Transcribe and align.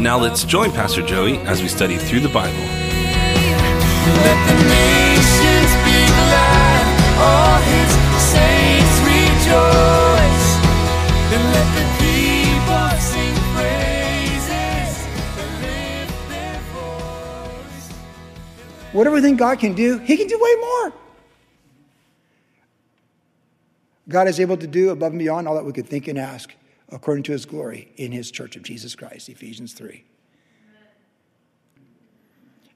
Now 0.00 0.16
let's 0.18 0.44
join 0.44 0.72
Pastor 0.72 1.02
Joey 1.02 1.36
as 1.40 1.60
we 1.60 1.68
study 1.68 1.98
through 1.98 2.20
the 2.20 2.30
Bible. 2.30 2.56
Let 2.56 4.38
the 4.48 4.56
nations 4.64 5.72
be 5.84 6.00
glad, 6.08 6.84
all 7.20 7.60
his 7.68 7.90
saints 8.32 8.96
rejoice. 9.04 10.48
And 11.36 11.44
let 11.52 11.68
the 11.76 11.84
people 12.00 12.88
sing 12.98 13.36
praises 13.52 15.04
lift 15.60 16.16
their 16.30 16.58
voice. 16.72 17.92
Whatever 18.94 19.16
we 19.16 19.20
think 19.20 19.38
God 19.38 19.58
can 19.58 19.74
do, 19.74 19.98
He 19.98 20.16
can 20.16 20.28
do 20.28 20.38
way 20.40 20.54
more. 20.62 20.94
God 24.08 24.28
is 24.28 24.40
able 24.40 24.56
to 24.56 24.66
do 24.66 24.88
above 24.88 25.12
and 25.12 25.18
beyond 25.18 25.46
all 25.46 25.56
that 25.56 25.66
we 25.66 25.72
could 25.74 25.86
think 25.86 26.08
and 26.08 26.18
ask 26.18 26.54
according 26.90 27.22
to 27.24 27.32
His 27.32 27.46
glory 27.46 27.92
in 27.96 28.12
His 28.12 28.30
church 28.30 28.56
of 28.56 28.62
Jesus 28.62 28.94
Christ, 28.94 29.28
Ephesians 29.28 29.72
3. 29.72 30.04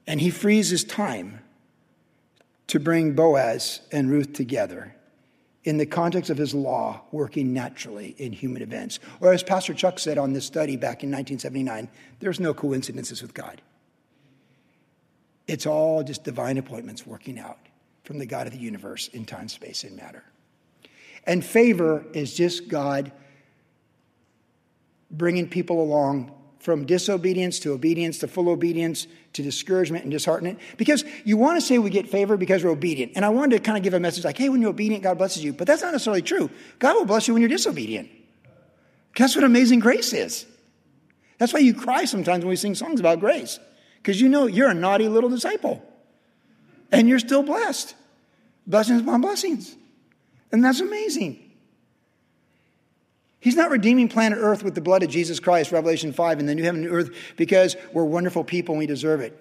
And 0.07 0.21
He 0.21 0.29
frees 0.29 0.69
His 0.69 0.83
time 0.83 1.39
to 2.67 2.79
bring 2.79 3.13
Boaz 3.13 3.81
and 3.91 4.09
Ruth 4.09 4.33
together 4.33 4.95
in 5.63 5.77
the 5.77 5.85
context 5.85 6.29
of 6.29 6.37
His 6.37 6.53
law 6.53 7.01
working 7.11 7.53
naturally 7.53 8.15
in 8.17 8.31
human 8.31 8.61
events. 8.61 8.99
Or 9.19 9.33
as 9.33 9.43
Pastor 9.43 9.73
Chuck 9.73 9.99
said 9.99 10.17
on 10.17 10.33
this 10.33 10.45
study 10.45 10.75
back 10.75 11.03
in 11.03 11.09
1979, 11.09 11.89
there's 12.19 12.39
no 12.39 12.53
coincidences 12.53 13.21
with 13.21 13.33
God. 13.33 13.61
It's 15.47 15.65
all 15.65 16.03
just 16.03 16.23
divine 16.23 16.57
appointments 16.57 17.05
working 17.05 17.39
out 17.39 17.59
from 18.03 18.19
the 18.19 18.25
God 18.25 18.47
of 18.47 18.53
the 18.53 18.59
universe 18.59 19.07
in 19.09 19.25
time, 19.25 19.49
space, 19.49 19.83
and 19.83 19.95
matter. 19.95 20.23
And 21.25 21.43
favor 21.43 22.05
is 22.13 22.35
just 22.35 22.67
God 22.67 23.11
bringing 25.17 25.49
people 25.49 25.81
along 25.81 26.31
from 26.59 26.85
disobedience 26.85 27.59
to 27.59 27.73
obedience 27.73 28.17
to 28.19 28.27
full 28.27 28.49
obedience 28.49 29.05
to 29.33 29.43
discouragement 29.43 30.03
and 30.03 30.11
disheartenment. 30.11 30.59
Because 30.77 31.03
you 31.23 31.37
want 31.37 31.59
to 31.59 31.61
say 31.61 31.77
we 31.77 31.91
get 31.91 32.09
favor 32.09 32.37
because 32.37 32.63
we're 32.63 32.71
obedient. 32.71 33.11
And 33.15 33.23
I 33.23 33.29
wanted 33.29 33.57
to 33.57 33.63
kind 33.63 33.77
of 33.77 33.83
give 33.83 33.93
a 33.93 33.99
message 33.99 34.25
like, 34.25 34.37
hey, 34.37 34.49
when 34.49 34.61
you're 34.61 34.71
obedient, 34.71 35.03
God 35.03 35.19
blesses 35.19 35.43
you. 35.43 35.53
But 35.53 35.67
that's 35.67 35.83
not 35.83 35.91
necessarily 35.91 36.23
true. 36.23 36.49
God 36.79 36.95
will 36.95 37.05
bless 37.05 37.27
you 37.27 37.35
when 37.35 37.41
you're 37.41 37.49
disobedient. 37.49 38.09
That's 39.15 39.35
what 39.35 39.43
amazing 39.43 39.79
grace 39.79 40.11
is. 40.11 40.47
That's 41.37 41.53
why 41.53 41.59
you 41.59 41.75
cry 41.75 42.05
sometimes 42.05 42.43
when 42.43 42.49
we 42.49 42.55
sing 42.55 42.73
songs 42.73 42.99
about 42.99 43.19
grace. 43.19 43.59
Because 43.97 44.19
you 44.19 44.27
know 44.27 44.47
you're 44.47 44.69
a 44.69 44.73
naughty 44.73 45.07
little 45.07 45.29
disciple. 45.29 45.83
And 46.91 47.07
you're 47.07 47.19
still 47.19 47.43
blessed. 47.43 47.93
Blessings 48.65 49.01
upon 49.01 49.21
blessings. 49.21 49.75
And 50.51 50.65
that's 50.65 50.79
amazing. 50.79 51.44
He's 53.45 53.55
not 53.55 53.69
redeeming 53.69 54.09
planet 54.09 54.39
Earth 54.41 54.63
with 54.63 54.73
the 54.73 54.81
blood 54.81 55.03
of 55.03 55.09
Jesus 55.09 55.39
Christ, 55.39 55.71
Revelation 55.71 56.13
5, 56.13 56.39
in 56.39 56.47
the 56.47 56.55
new 56.55 56.63
heaven 56.63 56.81
and 56.81 56.89
new 56.89 56.97
earth, 56.97 57.11
because 57.35 57.75
we're 57.93 58.03
wonderful 58.03 58.43
people 58.43 58.73
and 58.73 58.79
we 58.79 58.87
deserve 58.87 59.21
it. 59.21 59.39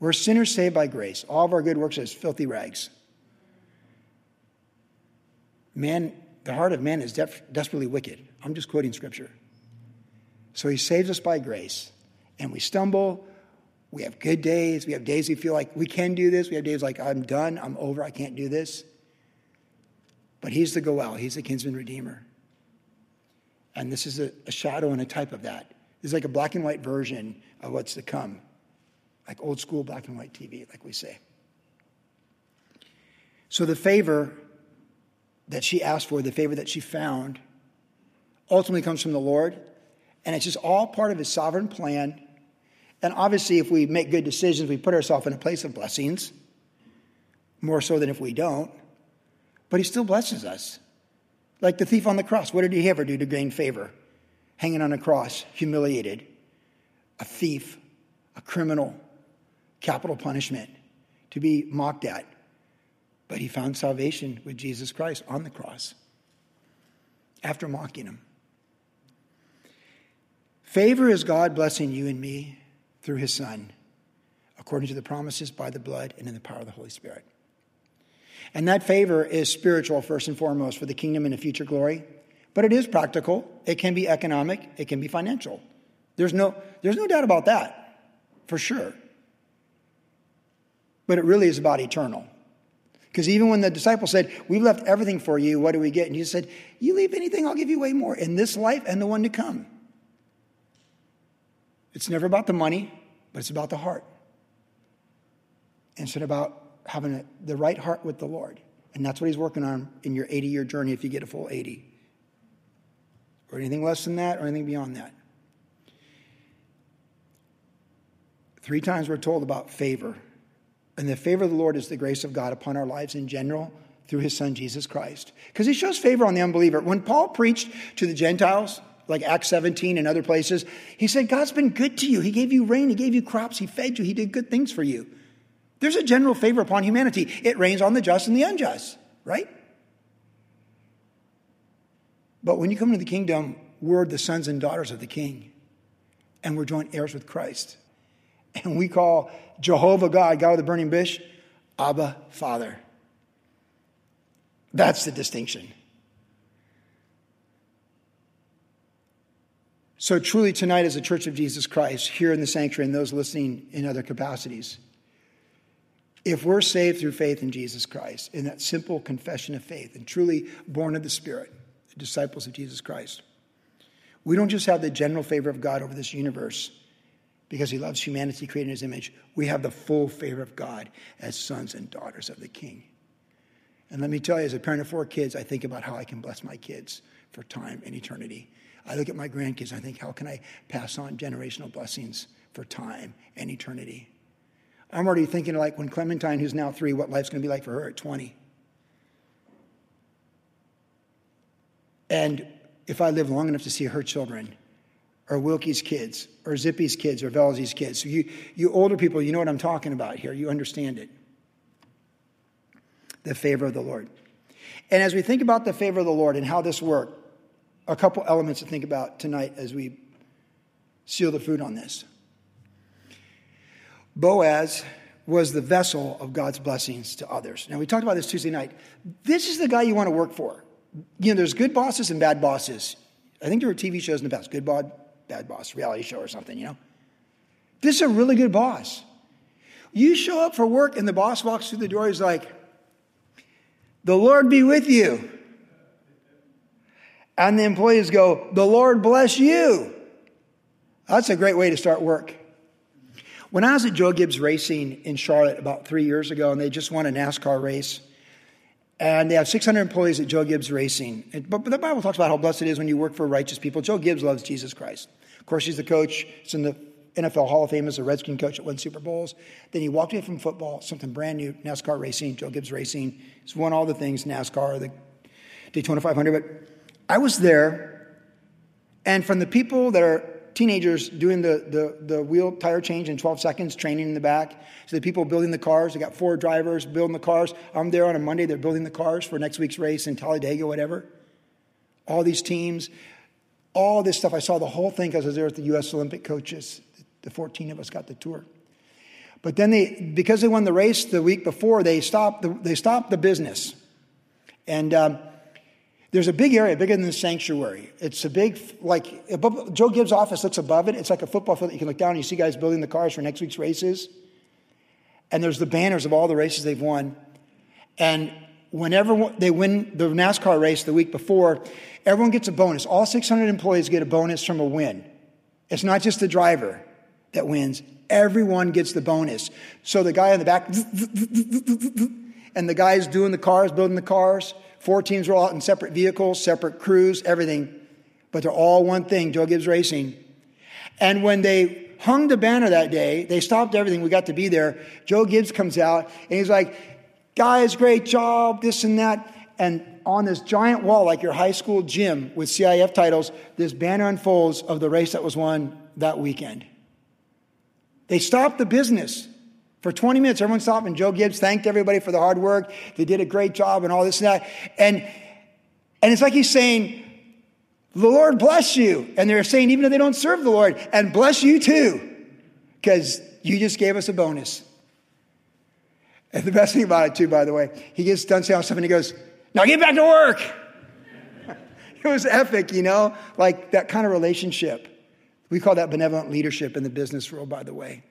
We're 0.00 0.12
sinners 0.12 0.52
saved 0.52 0.74
by 0.74 0.88
grace. 0.88 1.24
All 1.28 1.44
of 1.44 1.52
our 1.52 1.62
good 1.62 1.78
works 1.78 1.96
as 1.98 2.12
filthy 2.12 2.46
rags. 2.46 2.90
Man, 5.76 6.12
the 6.42 6.54
heart 6.54 6.72
of 6.72 6.82
man 6.82 7.02
is 7.02 7.12
def- 7.12 7.42
desperately 7.52 7.86
wicked. 7.86 8.18
I'm 8.42 8.52
just 8.52 8.68
quoting 8.68 8.92
scripture. 8.92 9.30
So 10.52 10.68
he 10.68 10.76
saves 10.76 11.08
us 11.08 11.20
by 11.20 11.38
grace. 11.38 11.92
And 12.40 12.50
we 12.50 12.58
stumble. 12.58 13.24
We 13.92 14.02
have 14.02 14.18
good 14.18 14.42
days. 14.42 14.88
We 14.88 14.92
have 14.94 15.04
days 15.04 15.28
we 15.28 15.36
feel 15.36 15.52
like 15.52 15.76
we 15.76 15.86
can 15.86 16.16
do 16.16 16.32
this. 16.32 16.50
We 16.50 16.56
have 16.56 16.64
days 16.64 16.82
like, 16.82 16.98
I'm 16.98 17.22
done. 17.22 17.60
I'm 17.62 17.76
over. 17.76 18.02
I 18.02 18.10
can't 18.10 18.34
do 18.34 18.48
this. 18.48 18.82
But 20.40 20.50
he's 20.50 20.74
the 20.74 20.80
Goel. 20.80 21.14
He's 21.14 21.36
the 21.36 21.42
kinsman 21.42 21.76
redeemer. 21.76 22.26
And 23.74 23.92
this 23.92 24.06
is 24.06 24.18
a, 24.18 24.32
a, 24.46 24.50
shadow 24.50 24.90
and 24.90 25.00
a 25.00 25.04
type 25.04 25.32
of 25.32 25.42
that. 25.42 25.72
Is 26.02 26.12
like 26.12 26.24
a 26.24 26.28
black 26.28 26.54
and 26.54 26.64
white 26.64 26.80
version 26.80 27.42
of 27.62 27.72
what's 27.72 27.94
to 27.94 28.02
come, 28.02 28.40
like 29.28 29.40
old 29.40 29.60
school 29.60 29.84
black 29.84 30.08
and 30.08 30.16
white 30.16 30.32
TV, 30.32 30.68
like 30.70 30.84
we 30.84 30.92
say. 30.92 31.18
So 33.48 33.66
the 33.66 33.76
favor 33.76 34.32
that 35.48 35.62
she 35.62 35.82
asked 35.82 36.08
for, 36.08 36.22
the 36.22 36.32
favor 36.32 36.54
that 36.54 36.68
she 36.68 36.80
found, 36.80 37.38
ultimately 38.50 38.82
comes 38.82 39.02
from 39.02 39.12
the 39.12 39.20
Lord. 39.20 39.60
And 40.24 40.36
it's 40.36 40.44
just 40.44 40.56
all 40.58 40.86
part 40.86 41.12
of 41.12 41.18
his 41.18 41.28
sovereign 41.28 41.68
plan. 41.68 42.20
And 43.02 43.14
obviously, 43.14 43.58
if 43.58 43.70
we 43.70 43.86
make 43.86 44.10
good 44.10 44.24
decisions, 44.24 44.68
we 44.68 44.76
put 44.76 44.94
ourselves 44.94 45.26
in 45.26 45.32
a 45.32 45.38
place 45.38 45.64
of 45.64 45.74
blessings, 45.74 46.32
more 47.60 47.80
so 47.80 47.98
than 47.98 48.10
if 48.10 48.20
we 48.20 48.32
don't. 48.32 48.70
But 49.70 49.80
he 49.80 49.84
still 49.84 50.04
blesses 50.04 50.44
us. 50.44 50.78
Like 51.60 51.78
the 51.78 51.86
thief 51.86 52.06
on 52.06 52.16
the 52.16 52.22
cross. 52.22 52.54
What 52.54 52.62
did 52.62 52.72
he 52.72 52.88
ever 52.88 53.04
do 53.04 53.16
to 53.18 53.26
gain 53.26 53.50
favor? 53.50 53.90
Hanging 54.56 54.82
on 54.82 54.92
a 54.92 54.98
cross, 54.98 55.44
humiliated, 55.54 56.26
a 57.18 57.24
thief, 57.24 57.78
a 58.36 58.40
criminal, 58.40 58.94
capital 59.80 60.16
punishment, 60.16 60.70
to 61.30 61.40
be 61.40 61.64
mocked 61.68 62.04
at. 62.04 62.26
But 63.28 63.38
he 63.38 63.48
found 63.48 63.76
salvation 63.76 64.40
with 64.44 64.56
Jesus 64.56 64.92
Christ 64.92 65.22
on 65.28 65.44
the 65.44 65.50
cross 65.50 65.94
after 67.42 67.68
mocking 67.68 68.06
him. 68.06 68.20
Favor 70.62 71.08
is 71.08 71.24
God 71.24 71.54
blessing 71.54 71.92
you 71.92 72.06
and 72.06 72.20
me 72.20 72.58
through 73.02 73.16
his 73.16 73.32
Son, 73.32 73.72
according 74.58 74.88
to 74.88 74.94
the 74.94 75.02
promises 75.02 75.50
by 75.50 75.70
the 75.70 75.78
blood 75.78 76.14
and 76.18 76.28
in 76.28 76.34
the 76.34 76.40
power 76.40 76.58
of 76.58 76.66
the 76.66 76.72
Holy 76.72 76.90
Spirit. 76.90 77.24
And 78.54 78.66
that 78.68 78.82
favor 78.82 79.24
is 79.24 79.48
spiritual, 79.48 80.02
first 80.02 80.28
and 80.28 80.36
foremost, 80.36 80.78
for 80.78 80.86
the 80.86 80.94
kingdom 80.94 81.24
and 81.24 81.32
the 81.32 81.38
future 81.38 81.64
glory. 81.64 82.04
But 82.52 82.64
it 82.64 82.72
is 82.72 82.86
practical. 82.86 83.48
It 83.64 83.76
can 83.76 83.94
be 83.94 84.08
economic. 84.08 84.68
It 84.76 84.88
can 84.88 85.00
be 85.00 85.08
financial. 85.08 85.60
There's 86.16 86.34
no, 86.34 86.54
there's 86.82 86.96
no 86.96 87.06
doubt 87.06 87.24
about 87.24 87.44
that, 87.46 88.00
for 88.48 88.58
sure. 88.58 88.92
But 91.06 91.18
it 91.18 91.24
really 91.24 91.46
is 91.46 91.58
about 91.58 91.80
eternal. 91.80 92.26
Because 93.10 93.28
even 93.28 93.48
when 93.48 93.60
the 93.60 93.70
disciples 93.70 94.10
said, 94.10 94.32
We've 94.48 94.62
left 94.62 94.86
everything 94.86 95.18
for 95.18 95.38
you, 95.38 95.58
what 95.60 95.72
do 95.72 95.80
we 95.80 95.90
get? 95.90 96.06
And 96.06 96.14
Jesus 96.14 96.30
said, 96.30 96.48
You 96.78 96.94
leave 96.94 97.14
anything, 97.14 97.46
I'll 97.46 97.54
give 97.54 97.70
you 97.70 97.80
way 97.80 97.92
more 97.92 98.16
in 98.16 98.36
this 98.36 98.56
life 98.56 98.82
and 98.86 99.00
the 99.00 99.06
one 99.06 99.22
to 99.22 99.28
come. 99.28 99.66
It's 101.92 102.08
never 102.08 102.26
about 102.26 102.46
the 102.46 102.52
money, 102.52 102.92
but 103.32 103.40
it's 103.40 103.50
about 103.50 103.70
the 103.70 103.76
heart. 103.76 104.04
And 105.96 106.06
it's 106.06 106.16
about 106.16 106.59
having 106.86 107.14
a, 107.14 107.24
the 107.44 107.56
right 107.56 107.78
heart 107.78 108.04
with 108.04 108.18
the 108.18 108.26
Lord. 108.26 108.60
And 108.94 109.04
that's 109.04 109.20
what 109.20 109.28
he's 109.28 109.38
working 109.38 109.64
on 109.64 109.88
in 110.02 110.14
your 110.14 110.26
80 110.28 110.46
year 110.48 110.64
journey 110.64 110.92
if 110.92 111.04
you 111.04 111.10
get 111.10 111.22
a 111.22 111.26
full 111.26 111.48
80. 111.50 111.84
Or 113.52 113.58
anything 113.58 113.84
less 113.84 114.04
than 114.04 114.16
that 114.16 114.38
or 114.38 114.42
anything 114.42 114.66
beyond 114.66 114.96
that. 114.96 115.12
Three 118.62 118.80
times 118.80 119.08
we're 119.08 119.16
told 119.16 119.42
about 119.42 119.70
favor. 119.70 120.16
And 120.96 121.08
the 121.08 121.16
favor 121.16 121.44
of 121.44 121.50
the 121.50 121.56
Lord 121.56 121.76
is 121.76 121.88
the 121.88 121.96
grace 121.96 122.24
of 122.24 122.32
God 122.32 122.52
upon 122.52 122.76
our 122.76 122.86
lives 122.86 123.14
in 123.14 123.26
general 123.26 123.72
through 124.06 124.20
his 124.20 124.36
son 124.36 124.54
Jesus 124.54 124.86
Christ. 124.86 125.32
Because 125.48 125.66
he 125.66 125.72
shows 125.72 125.98
favor 125.98 126.26
on 126.26 126.34
the 126.34 126.42
unbeliever. 126.42 126.80
When 126.80 127.00
Paul 127.00 127.28
preached 127.28 127.70
to 127.96 128.06
the 128.06 128.14
Gentiles, 128.14 128.80
like 129.08 129.22
Acts 129.22 129.48
17 129.48 129.98
and 129.98 130.06
other 130.06 130.22
places, 130.22 130.64
he 130.96 131.06
said, 131.06 131.28
God's 131.28 131.52
been 131.52 131.70
good 131.70 131.98
to 131.98 132.06
you. 132.06 132.20
He 132.20 132.30
gave 132.30 132.52
you 132.52 132.64
rain, 132.64 132.88
he 132.88 132.94
gave 132.94 133.14
you 133.14 133.22
crops, 133.22 133.58
he 133.58 133.66
fed 133.66 133.98
you, 133.98 134.04
he 134.04 134.14
did 134.14 134.30
good 134.30 134.50
things 134.50 134.70
for 134.70 134.82
you. 134.82 135.06
There's 135.80 135.96
a 135.96 136.02
general 136.02 136.34
favor 136.34 136.60
upon 136.60 136.84
humanity. 136.84 137.30
It 137.42 137.58
rains 137.58 137.82
on 137.82 137.94
the 137.94 138.02
just 138.02 138.28
and 138.28 138.36
the 138.36 138.42
unjust, 138.42 138.98
right? 139.24 139.48
But 142.44 142.58
when 142.58 142.70
you 142.70 142.76
come 142.76 142.88
into 142.88 142.98
the 142.98 143.10
kingdom, 143.10 143.56
we're 143.80 144.04
the 144.04 144.18
sons 144.18 144.46
and 144.46 144.60
daughters 144.60 144.90
of 144.90 145.00
the 145.00 145.06
king, 145.06 145.52
and 146.44 146.56
we're 146.56 146.66
joint 146.66 146.94
heirs 146.94 147.14
with 147.14 147.26
Christ. 147.26 147.76
And 148.54 148.76
we 148.76 148.88
call 148.88 149.30
Jehovah 149.60 150.08
God, 150.08 150.38
God 150.38 150.52
of 150.52 150.56
the 150.58 150.62
burning 150.62 150.90
bush, 150.90 151.20
Abba, 151.78 152.16
Father. 152.30 152.78
That's 154.72 155.04
the 155.04 155.12
distinction. 155.12 155.72
So, 159.96 160.18
truly, 160.18 160.52
tonight, 160.52 160.86
as 160.86 160.96
a 160.96 161.00
church 161.00 161.26
of 161.26 161.34
Jesus 161.34 161.66
Christ, 161.66 162.08
here 162.08 162.32
in 162.32 162.40
the 162.40 162.46
sanctuary 162.46 162.86
and 162.86 162.94
those 162.94 163.12
listening 163.12 163.66
in 163.72 163.84
other 163.84 164.02
capacities, 164.02 164.78
if 166.24 166.44
we're 166.44 166.60
saved 166.60 167.00
through 167.00 167.12
faith 167.12 167.42
in 167.42 167.50
Jesus 167.50 167.86
Christ, 167.86 168.30
in 168.34 168.44
that 168.44 168.60
simple 168.60 169.00
confession 169.00 169.54
of 169.54 169.64
faith, 169.64 169.94
and 169.94 170.06
truly 170.06 170.48
born 170.68 170.94
of 170.96 171.02
the 171.02 171.10
Spirit, 171.10 171.52
the 171.88 171.96
disciples 171.96 172.46
of 172.46 172.52
Jesus 172.52 172.80
Christ, 172.80 173.22
We 174.24 174.36
don't 174.36 174.50
just 174.50 174.66
have 174.66 174.82
the 174.82 174.90
general 174.90 175.22
favor 175.22 175.48
of 175.48 175.60
God 175.60 175.82
over 175.82 175.94
this 175.94 176.12
universe 176.12 176.70
because 177.48 177.70
he 177.70 177.78
loves 177.78 178.00
humanity 178.00 178.46
created 178.46 178.68
in 178.68 178.70
his 178.70 178.82
image. 178.82 179.12
We 179.34 179.46
have 179.46 179.62
the 179.62 179.70
full 179.70 180.08
favor 180.08 180.42
of 180.42 180.54
God 180.54 180.90
as 181.18 181.36
sons 181.36 181.74
and 181.74 181.90
daughters 181.90 182.28
of 182.28 182.38
the 182.38 182.48
king. 182.48 182.84
And 183.90 184.00
let 184.00 184.10
me 184.10 184.20
tell 184.20 184.38
you, 184.38 184.46
as 184.46 184.54
a 184.54 184.60
parent 184.60 184.80
of 184.80 184.88
four 184.88 185.04
kids, 185.04 185.34
I 185.34 185.42
think 185.42 185.64
about 185.64 185.82
how 185.82 185.96
I 185.96 186.04
can 186.04 186.20
bless 186.20 186.44
my 186.44 186.56
kids 186.56 187.02
for 187.32 187.42
time 187.44 187.82
and 187.84 187.94
eternity. 187.94 188.50
I 188.86 188.94
look 188.94 189.08
at 189.08 189.16
my 189.16 189.28
grandkids, 189.28 189.72
I 189.72 189.80
think, 189.80 189.98
how 189.98 190.12
can 190.12 190.26
I 190.26 190.40
pass 190.68 190.98
on 190.98 191.16
generational 191.16 191.72
blessings 191.72 192.28
for 192.52 192.64
time 192.64 193.14
and 193.36 193.50
eternity? 193.50 194.08
I'm 194.92 195.06
already 195.06 195.26
thinking 195.26 195.54
like 195.56 195.78
when 195.78 195.88
Clementine, 195.88 196.38
who's 196.38 196.54
now 196.54 196.72
three, 196.72 196.92
what 196.92 197.10
life's 197.10 197.30
going 197.30 197.40
to 197.42 197.46
be 197.46 197.50
like 197.50 197.64
for 197.64 197.72
her 197.72 197.88
at 197.88 197.96
20. 197.96 198.34
And 202.08 202.46
if 202.86 203.00
I 203.00 203.10
live 203.10 203.30
long 203.30 203.48
enough 203.48 203.62
to 203.62 203.70
see 203.70 203.84
her 203.84 204.02
children, 204.02 204.56
or 205.28 205.38
Wilkie's 205.38 205.80
kids, 205.80 206.26
or 206.44 206.56
Zippy's 206.56 206.96
kids, 206.96 207.22
or 207.22 207.30
Velzy's 207.30 207.72
kids. 207.72 208.02
So 208.02 208.08
you, 208.08 208.28
you 208.56 208.72
older 208.72 208.96
people, 208.96 209.22
you 209.22 209.30
know 209.30 209.38
what 209.38 209.48
I'm 209.48 209.58
talking 209.58 209.92
about 209.92 210.16
here. 210.16 210.32
You 210.32 210.50
understand 210.50 210.98
it. 210.98 211.08
The 213.22 213.34
favor 213.34 213.66
of 213.66 213.74
the 213.74 213.80
Lord. 213.80 214.10
And 214.90 215.02
as 215.02 215.14
we 215.14 215.22
think 215.22 215.40
about 215.40 215.64
the 215.64 215.72
favor 215.72 216.00
of 216.00 216.06
the 216.06 216.12
Lord 216.12 216.34
and 216.34 216.44
how 216.44 216.62
this 216.62 216.82
worked, 216.82 217.16
a 217.86 217.94
couple 217.94 218.24
elements 218.26 218.60
to 218.60 218.66
think 218.66 218.82
about 218.82 219.20
tonight 219.20 219.54
as 219.56 219.72
we 219.72 219.98
seal 221.06 221.30
the 221.30 221.40
food 221.40 221.60
on 221.60 221.74
this. 221.76 222.04
Boaz 224.20 224.84
was 225.26 225.52
the 225.52 225.60
vessel 225.60 226.18
of 226.20 226.32
God's 226.32 226.58
blessings 226.58 227.16
to 227.16 227.30
others. 227.30 227.66
Now, 227.70 227.78
we 227.78 227.86
talked 227.86 228.02
about 228.02 228.16
this 228.16 228.26
Tuesday 228.26 228.50
night. 228.50 228.72
This 229.24 229.48
is 229.48 229.58
the 229.58 229.68
guy 229.68 229.82
you 229.82 229.94
want 229.94 230.08
to 230.08 230.12
work 230.12 230.32
for. 230.32 230.62
You 231.18 231.32
know, 231.32 231.38
there's 231.38 231.54
good 231.54 231.72
bosses 231.72 232.10
and 232.10 232.20
bad 232.20 232.40
bosses. 232.40 232.96
I 233.40 233.48
think 233.48 233.62
there 233.62 233.68
were 233.68 233.74
TV 233.74 234.02
shows 234.02 234.20
in 234.20 234.28
the 234.28 234.36
past, 234.36 234.50
good 234.50 234.64
boss, 234.64 234.84
bad 235.28 235.48
boss, 235.48 235.74
reality 235.74 236.02
show 236.02 236.18
or 236.18 236.28
something, 236.28 236.58
you 236.58 236.66
know? 236.66 236.76
This 237.80 237.96
is 237.96 238.02
a 238.02 238.08
really 238.08 238.36
good 238.36 238.52
boss. 238.52 239.02
You 239.92 240.14
show 240.14 240.44
up 240.44 240.54
for 240.54 240.66
work 240.66 240.96
and 240.98 241.08
the 241.08 241.12
boss 241.12 241.42
walks 241.42 241.70
through 241.70 241.78
the 241.78 241.88
door, 241.88 242.06
he's 242.06 242.20
like, 242.20 242.52
The 244.04 244.16
Lord 244.16 244.50
be 244.50 244.62
with 244.62 244.86
you. 244.88 245.30
And 247.38 247.58
the 247.58 247.64
employees 247.64 248.10
go, 248.10 248.50
The 248.52 248.66
Lord 248.66 249.00
bless 249.00 249.38
you. 249.38 249.94
That's 251.06 251.30
a 251.30 251.36
great 251.36 251.56
way 251.56 251.70
to 251.70 251.76
start 251.76 252.02
work. 252.02 252.34
When 253.50 253.64
I 253.64 253.72
was 253.72 253.84
at 253.84 253.94
Joe 253.94 254.12
Gibbs 254.12 254.38
Racing 254.38 255.02
in 255.04 255.16
Charlotte 255.16 255.58
about 255.58 255.84
three 255.84 256.04
years 256.04 256.30
ago, 256.30 256.52
and 256.52 256.60
they 256.60 256.70
just 256.70 256.92
won 256.92 257.06
a 257.06 257.10
NASCAR 257.10 257.60
race, 257.60 257.98
and 259.00 259.28
they 259.28 259.34
have 259.34 259.48
600 259.48 259.80
employees 259.80 260.20
at 260.20 260.28
Joe 260.28 260.44
Gibbs 260.44 260.70
Racing. 260.70 261.46
But 261.48 261.64
the 261.64 261.76
Bible 261.76 262.00
talks 262.00 262.16
about 262.16 262.28
how 262.28 262.36
blessed 262.36 262.62
it 262.62 262.68
is 262.68 262.78
when 262.78 262.86
you 262.86 262.96
work 262.96 263.12
for 263.12 263.26
righteous 263.26 263.58
people. 263.58 263.82
Joe 263.82 263.98
Gibbs 263.98 264.22
loves 264.22 264.44
Jesus 264.44 264.72
Christ. 264.72 265.08
Of 265.40 265.46
course, 265.46 265.66
he's 265.66 265.76
the 265.76 265.82
coach. 265.82 266.26
He's 266.42 266.54
in 266.54 266.62
the 266.62 266.76
NFL 267.16 267.48
Hall 267.48 267.64
of 267.64 267.70
Fame 267.70 267.88
as 267.88 267.98
a 267.98 268.04
Redskin 268.04 268.38
coach 268.38 268.58
that 268.58 268.64
won 268.64 268.78
Super 268.78 269.00
Bowls. 269.00 269.34
Then 269.72 269.82
he 269.82 269.88
walked 269.88 270.12
away 270.12 270.22
from 270.22 270.38
football, 270.38 270.80
something 270.80 271.12
brand 271.12 271.38
new, 271.38 271.52
NASCAR 271.64 271.98
racing, 271.98 272.36
Joe 272.36 272.50
Gibbs 272.50 272.70
Racing. 272.70 273.20
He's 273.42 273.56
won 273.56 273.72
all 273.72 273.84
the 273.84 273.94
things, 273.94 274.26
NASCAR, 274.26 274.78
the 274.78 274.92
Daytona 275.72 276.00
500. 276.00 276.32
But 276.32 276.68
I 277.08 277.18
was 277.18 277.38
there, 277.38 278.14
and 279.04 279.24
from 279.24 279.40
the 279.40 279.46
people 279.46 279.90
that 279.90 280.04
are 280.04 280.29
teenagers 280.54 281.08
doing 281.08 281.42
the, 281.42 281.64
the, 281.68 282.14
the 282.14 282.22
wheel 282.22 282.52
tire 282.56 282.80
change 282.80 283.08
in 283.08 283.16
12 283.16 283.40
seconds, 283.40 283.74
training 283.76 284.08
in 284.08 284.14
the 284.14 284.20
back. 284.20 284.64
So 284.86 284.96
the 284.96 285.00
people 285.00 285.24
building 285.24 285.50
the 285.50 285.58
cars, 285.58 285.94
they 285.94 286.00
got 286.00 286.14
four 286.14 286.36
drivers 286.36 286.86
building 286.86 287.12
the 287.12 287.18
cars. 287.18 287.54
I'm 287.74 287.90
there 287.90 288.06
on 288.06 288.16
a 288.16 288.18
Monday, 288.18 288.46
they're 288.46 288.56
building 288.56 288.84
the 288.84 288.90
cars 288.90 289.24
for 289.24 289.38
next 289.38 289.58
week's 289.58 289.78
race 289.78 290.06
in 290.06 290.16
Talladega, 290.16 290.66
whatever. 290.66 291.06
All 292.06 292.24
these 292.24 292.42
teams, 292.42 292.90
all 293.72 294.02
this 294.02 294.18
stuff. 294.18 294.34
I 294.34 294.40
saw 294.40 294.58
the 294.58 294.66
whole 294.66 294.90
thing 294.90 295.10
because 295.10 295.24
I 295.24 295.28
was 295.28 295.36
there 295.36 295.44
with 295.44 295.56
the 295.56 295.62
U.S. 295.62 295.94
Olympic 295.94 296.24
coaches. 296.24 296.80
The 297.22 297.30
14 297.30 297.70
of 297.70 297.78
us 297.78 297.90
got 297.90 298.06
the 298.06 298.14
tour. 298.14 298.44
But 299.42 299.56
then 299.56 299.70
they, 299.70 300.12
because 300.14 300.40
they 300.40 300.48
won 300.48 300.64
the 300.64 300.72
race 300.72 301.04
the 301.06 301.22
week 301.22 301.44
before, 301.44 301.82
they 301.82 302.00
stopped 302.00 302.42
the, 302.42 302.48
they 302.48 302.74
stopped 302.74 303.10
the 303.10 303.16
business. 303.16 303.74
And 304.66 304.92
um, 304.92 305.18
there's 306.12 306.28
a 306.28 306.32
big 306.32 306.54
area, 306.54 306.76
bigger 306.76 306.96
than 306.96 307.06
the 307.06 307.12
sanctuary. 307.12 307.92
It's 308.00 308.24
a 308.24 308.30
big, 308.30 308.60
like, 308.80 309.24
above, 309.30 309.72
Joe 309.74 309.88
Gibbs' 309.90 310.10
office 310.10 310.42
looks 310.42 310.58
above 310.58 310.88
it. 310.88 310.96
It's 310.96 311.10
like 311.10 311.22
a 311.22 311.26
football 311.26 311.54
field 311.54 311.70
that 311.70 311.74
you 311.74 311.78
can 311.78 311.86
look 311.86 311.98
down 311.98 312.10
and 312.10 312.18
you 312.18 312.24
see 312.24 312.36
guys 312.36 312.56
building 312.56 312.80
the 312.80 312.88
cars 312.88 313.14
for 313.14 313.22
next 313.22 313.40
week's 313.40 313.58
races. 313.58 314.08
And 315.30 315.42
there's 315.42 315.58
the 315.58 315.66
banners 315.66 316.06
of 316.06 316.12
all 316.12 316.26
the 316.26 316.34
races 316.34 316.64
they've 316.64 316.80
won. 316.80 317.14
And 317.96 318.32
whenever 318.70 319.32
they 319.38 319.52
win 319.52 319.92
the 319.96 320.08
NASCAR 320.08 320.60
race 320.60 320.82
the 320.82 320.92
week 320.92 321.12
before, 321.12 321.62
everyone 322.04 322.32
gets 322.32 322.48
a 322.48 322.52
bonus. 322.52 322.86
All 322.86 323.06
600 323.06 323.46
employees 323.46 323.88
get 323.88 324.02
a 324.02 324.06
bonus 324.06 324.44
from 324.44 324.58
a 324.58 324.64
win. 324.64 325.04
It's 325.68 325.84
not 325.84 326.02
just 326.02 326.18
the 326.18 326.26
driver 326.26 326.82
that 327.32 327.46
wins, 327.46 327.82
everyone 328.08 328.72
gets 328.72 328.92
the 328.92 329.00
bonus. 329.00 329.50
So 329.84 330.02
the 330.02 330.12
guy 330.12 330.32
in 330.32 330.40
the 330.40 330.44
back, 330.44 330.66
and 332.56 332.68
the 332.68 332.74
guys 332.74 333.06
doing 333.06 333.30
the 333.30 333.38
cars, 333.38 333.70
building 333.70 333.94
the 333.94 334.02
cars, 334.02 334.54
Four 334.80 335.02
teams 335.02 335.28
were 335.28 335.34
all 335.34 335.46
out 335.46 335.52
in 335.52 335.60
separate 335.60 335.92
vehicles, 335.92 336.42
separate 336.42 336.78
crews, 336.78 337.22
everything. 337.22 337.74
But 338.32 338.42
they're 338.42 338.52
all 338.52 338.84
one 338.84 339.04
thing 339.04 339.32
Joe 339.32 339.46
Gibbs 339.46 339.66
Racing. 339.66 340.16
And 340.98 341.22
when 341.22 341.42
they 341.42 341.90
hung 342.00 342.28
the 342.28 342.36
banner 342.36 342.70
that 342.70 342.90
day, 342.90 343.24
they 343.24 343.40
stopped 343.40 343.74
everything. 343.74 344.00
We 344.02 344.08
got 344.08 344.26
to 344.26 344.32
be 344.32 344.48
there. 344.48 344.78
Joe 345.04 345.26
Gibbs 345.26 345.52
comes 345.52 345.78
out 345.78 346.06
and 346.28 346.38
he's 346.38 346.48
like, 346.48 346.74
Guys, 347.36 347.76
great 347.76 348.04
job, 348.04 348.60
this 348.60 348.82
and 348.84 348.98
that. 348.98 349.34
And 349.58 350.00
on 350.04 350.24
this 350.24 350.40
giant 350.40 350.82
wall, 350.82 351.04
like 351.04 351.22
your 351.22 351.32
high 351.32 351.52
school 351.52 351.82
gym 351.82 352.32
with 352.34 352.48
CIF 352.48 352.94
titles, 352.94 353.30
this 353.56 353.72
banner 353.72 354.08
unfolds 354.08 354.62
of 354.62 354.80
the 354.80 354.90
race 354.90 355.12
that 355.12 355.22
was 355.22 355.36
won 355.36 355.78
that 355.98 356.18
weekend. 356.18 356.66
They 358.08 358.18
stopped 358.18 358.58
the 358.58 358.66
business. 358.66 359.28
For 359.80 359.92
20 359.92 360.20
minutes, 360.20 360.40
everyone 360.42 360.60
stopped 360.60 360.86
and 360.86 360.94
Joe 360.94 361.10
Gibbs 361.10 361.38
thanked 361.38 361.66
everybody 361.66 362.00
for 362.00 362.12
the 362.12 362.18
hard 362.18 362.38
work. 362.38 362.70
They 362.96 363.04
did 363.04 363.20
a 363.20 363.24
great 363.24 363.54
job 363.54 363.82
and 363.82 363.92
all 363.92 364.04
this 364.04 364.20
and 364.20 364.26
that. 364.26 364.48
And, 364.78 364.96
and 366.02 366.12
it's 366.12 366.20
like 366.20 366.34
he's 366.34 366.50
saying, 366.50 367.04
the 367.94 368.08
Lord 368.08 368.38
bless 368.38 368.76
you. 368.76 369.12
And 369.16 369.28
they're 369.28 369.42
saying, 369.42 369.70
even 369.70 369.84
if 369.86 369.90
they 369.90 369.98
don't 369.98 370.14
serve 370.14 370.44
the 370.44 370.50
Lord, 370.50 370.76
and 370.92 371.12
bless 371.12 371.42
you 371.42 371.58
too, 371.60 372.00
because 372.76 373.20
you 373.42 373.58
just 373.58 373.78
gave 373.78 373.96
us 373.96 374.08
a 374.08 374.12
bonus. 374.12 374.62
And 376.32 376.44
the 376.44 376.52
best 376.52 376.74
thing 376.74 376.84
about 376.84 377.08
it, 377.08 377.14
too, 377.16 377.26
by 377.26 377.44
the 377.44 377.52
way, 377.52 377.90
he 377.94 378.04
gets 378.04 378.24
done 378.24 378.44
saying 378.44 378.56
all 378.56 378.62
stuff 378.62 378.76
and 378.76 378.84
he 378.84 378.88
goes, 378.88 379.14
Now 379.54 379.64
get 379.64 379.80
back 379.80 379.96
to 379.96 380.02
work. 380.02 380.40
it 382.04 382.06
was 382.06 382.26
epic, 382.26 382.70
you 382.72 382.82
know, 382.82 383.16
like 383.36 383.72
that 383.72 383.88
kind 383.88 384.06
of 384.06 384.12
relationship. 384.12 384.86
We 385.48 385.58
call 385.58 385.74
that 385.74 385.90
benevolent 385.90 386.30
leadership 386.30 386.76
in 386.76 386.84
the 386.84 386.90
business 386.90 387.32
world, 387.32 387.48
by 387.48 387.64
the 387.64 387.74
way 387.74 388.04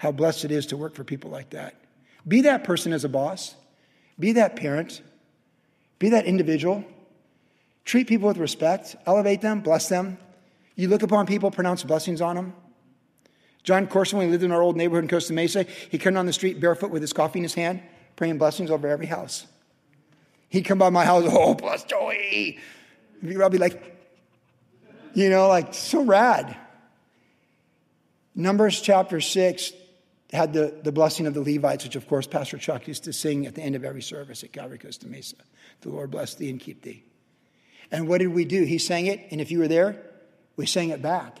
how 0.00 0.10
blessed 0.10 0.46
it 0.46 0.50
is 0.50 0.64
to 0.64 0.78
work 0.78 0.94
for 0.94 1.04
people 1.04 1.30
like 1.30 1.50
that. 1.50 1.74
Be 2.26 2.40
that 2.40 2.64
person 2.64 2.94
as 2.94 3.04
a 3.04 3.08
boss, 3.08 3.54
be 4.18 4.32
that 4.32 4.56
parent, 4.56 5.02
be 5.98 6.08
that 6.08 6.24
individual. 6.24 6.82
Treat 7.84 8.08
people 8.08 8.26
with 8.26 8.38
respect, 8.38 8.96
elevate 9.06 9.42
them, 9.42 9.60
bless 9.60 9.90
them. 9.90 10.16
You 10.74 10.88
look 10.88 11.02
upon 11.02 11.26
people, 11.26 11.50
pronounce 11.50 11.82
blessings 11.82 12.22
on 12.22 12.36
them. 12.36 12.54
Jon 13.62 13.86
Courson, 13.86 14.16
when 14.16 14.28
he 14.28 14.32
lived 14.32 14.42
in 14.42 14.52
our 14.52 14.62
old 14.62 14.74
neighborhood 14.74 15.04
in 15.04 15.10
Costa 15.10 15.34
Mesa, 15.34 15.64
he 15.90 15.98
came 15.98 16.14
down 16.14 16.24
the 16.24 16.32
street 16.32 16.60
barefoot 16.60 16.90
with 16.90 17.02
his 17.02 17.12
coffee 17.12 17.40
in 17.40 17.42
his 17.42 17.52
hand, 17.52 17.82
praying 18.16 18.38
blessings 18.38 18.70
over 18.70 18.88
every 18.88 19.04
house. 19.04 19.46
He'd 20.48 20.62
come 20.62 20.78
by 20.78 20.88
my 20.88 21.04
house, 21.04 21.24
oh, 21.28 21.52
bless 21.52 21.84
Joey. 21.84 22.58
I'd 23.22 23.52
be 23.52 23.58
like, 23.58 23.98
you 25.12 25.28
know, 25.28 25.46
like 25.48 25.74
so 25.74 26.02
rad. 26.02 26.56
Numbers 28.34 28.80
chapter 28.80 29.20
6, 29.20 29.72
had 30.32 30.52
the, 30.52 30.78
the 30.82 30.92
blessing 30.92 31.26
of 31.26 31.34
the 31.34 31.40
Levites, 31.40 31.84
which 31.84 31.96
of 31.96 32.06
course 32.08 32.26
Pastor 32.26 32.58
Chuck 32.58 32.86
used 32.86 33.04
to 33.04 33.12
sing 33.12 33.46
at 33.46 33.54
the 33.54 33.62
end 33.62 33.74
of 33.74 33.84
every 33.84 34.02
service 34.02 34.44
at 34.44 34.52
Calvary 34.52 34.78
Costa 34.78 35.08
Mesa. 35.08 35.36
The 35.80 35.88
Lord 35.88 36.10
bless 36.10 36.34
thee 36.34 36.50
and 36.50 36.60
keep 36.60 36.82
thee. 36.82 37.04
And 37.90 38.06
what 38.06 38.18
did 38.18 38.28
we 38.28 38.44
do? 38.44 38.64
He 38.64 38.78
sang 38.78 39.06
it, 39.06 39.20
and 39.30 39.40
if 39.40 39.50
you 39.50 39.58
were 39.58 39.68
there, 39.68 40.00
we 40.56 40.66
sang 40.66 40.90
it 40.90 41.02
back. 41.02 41.38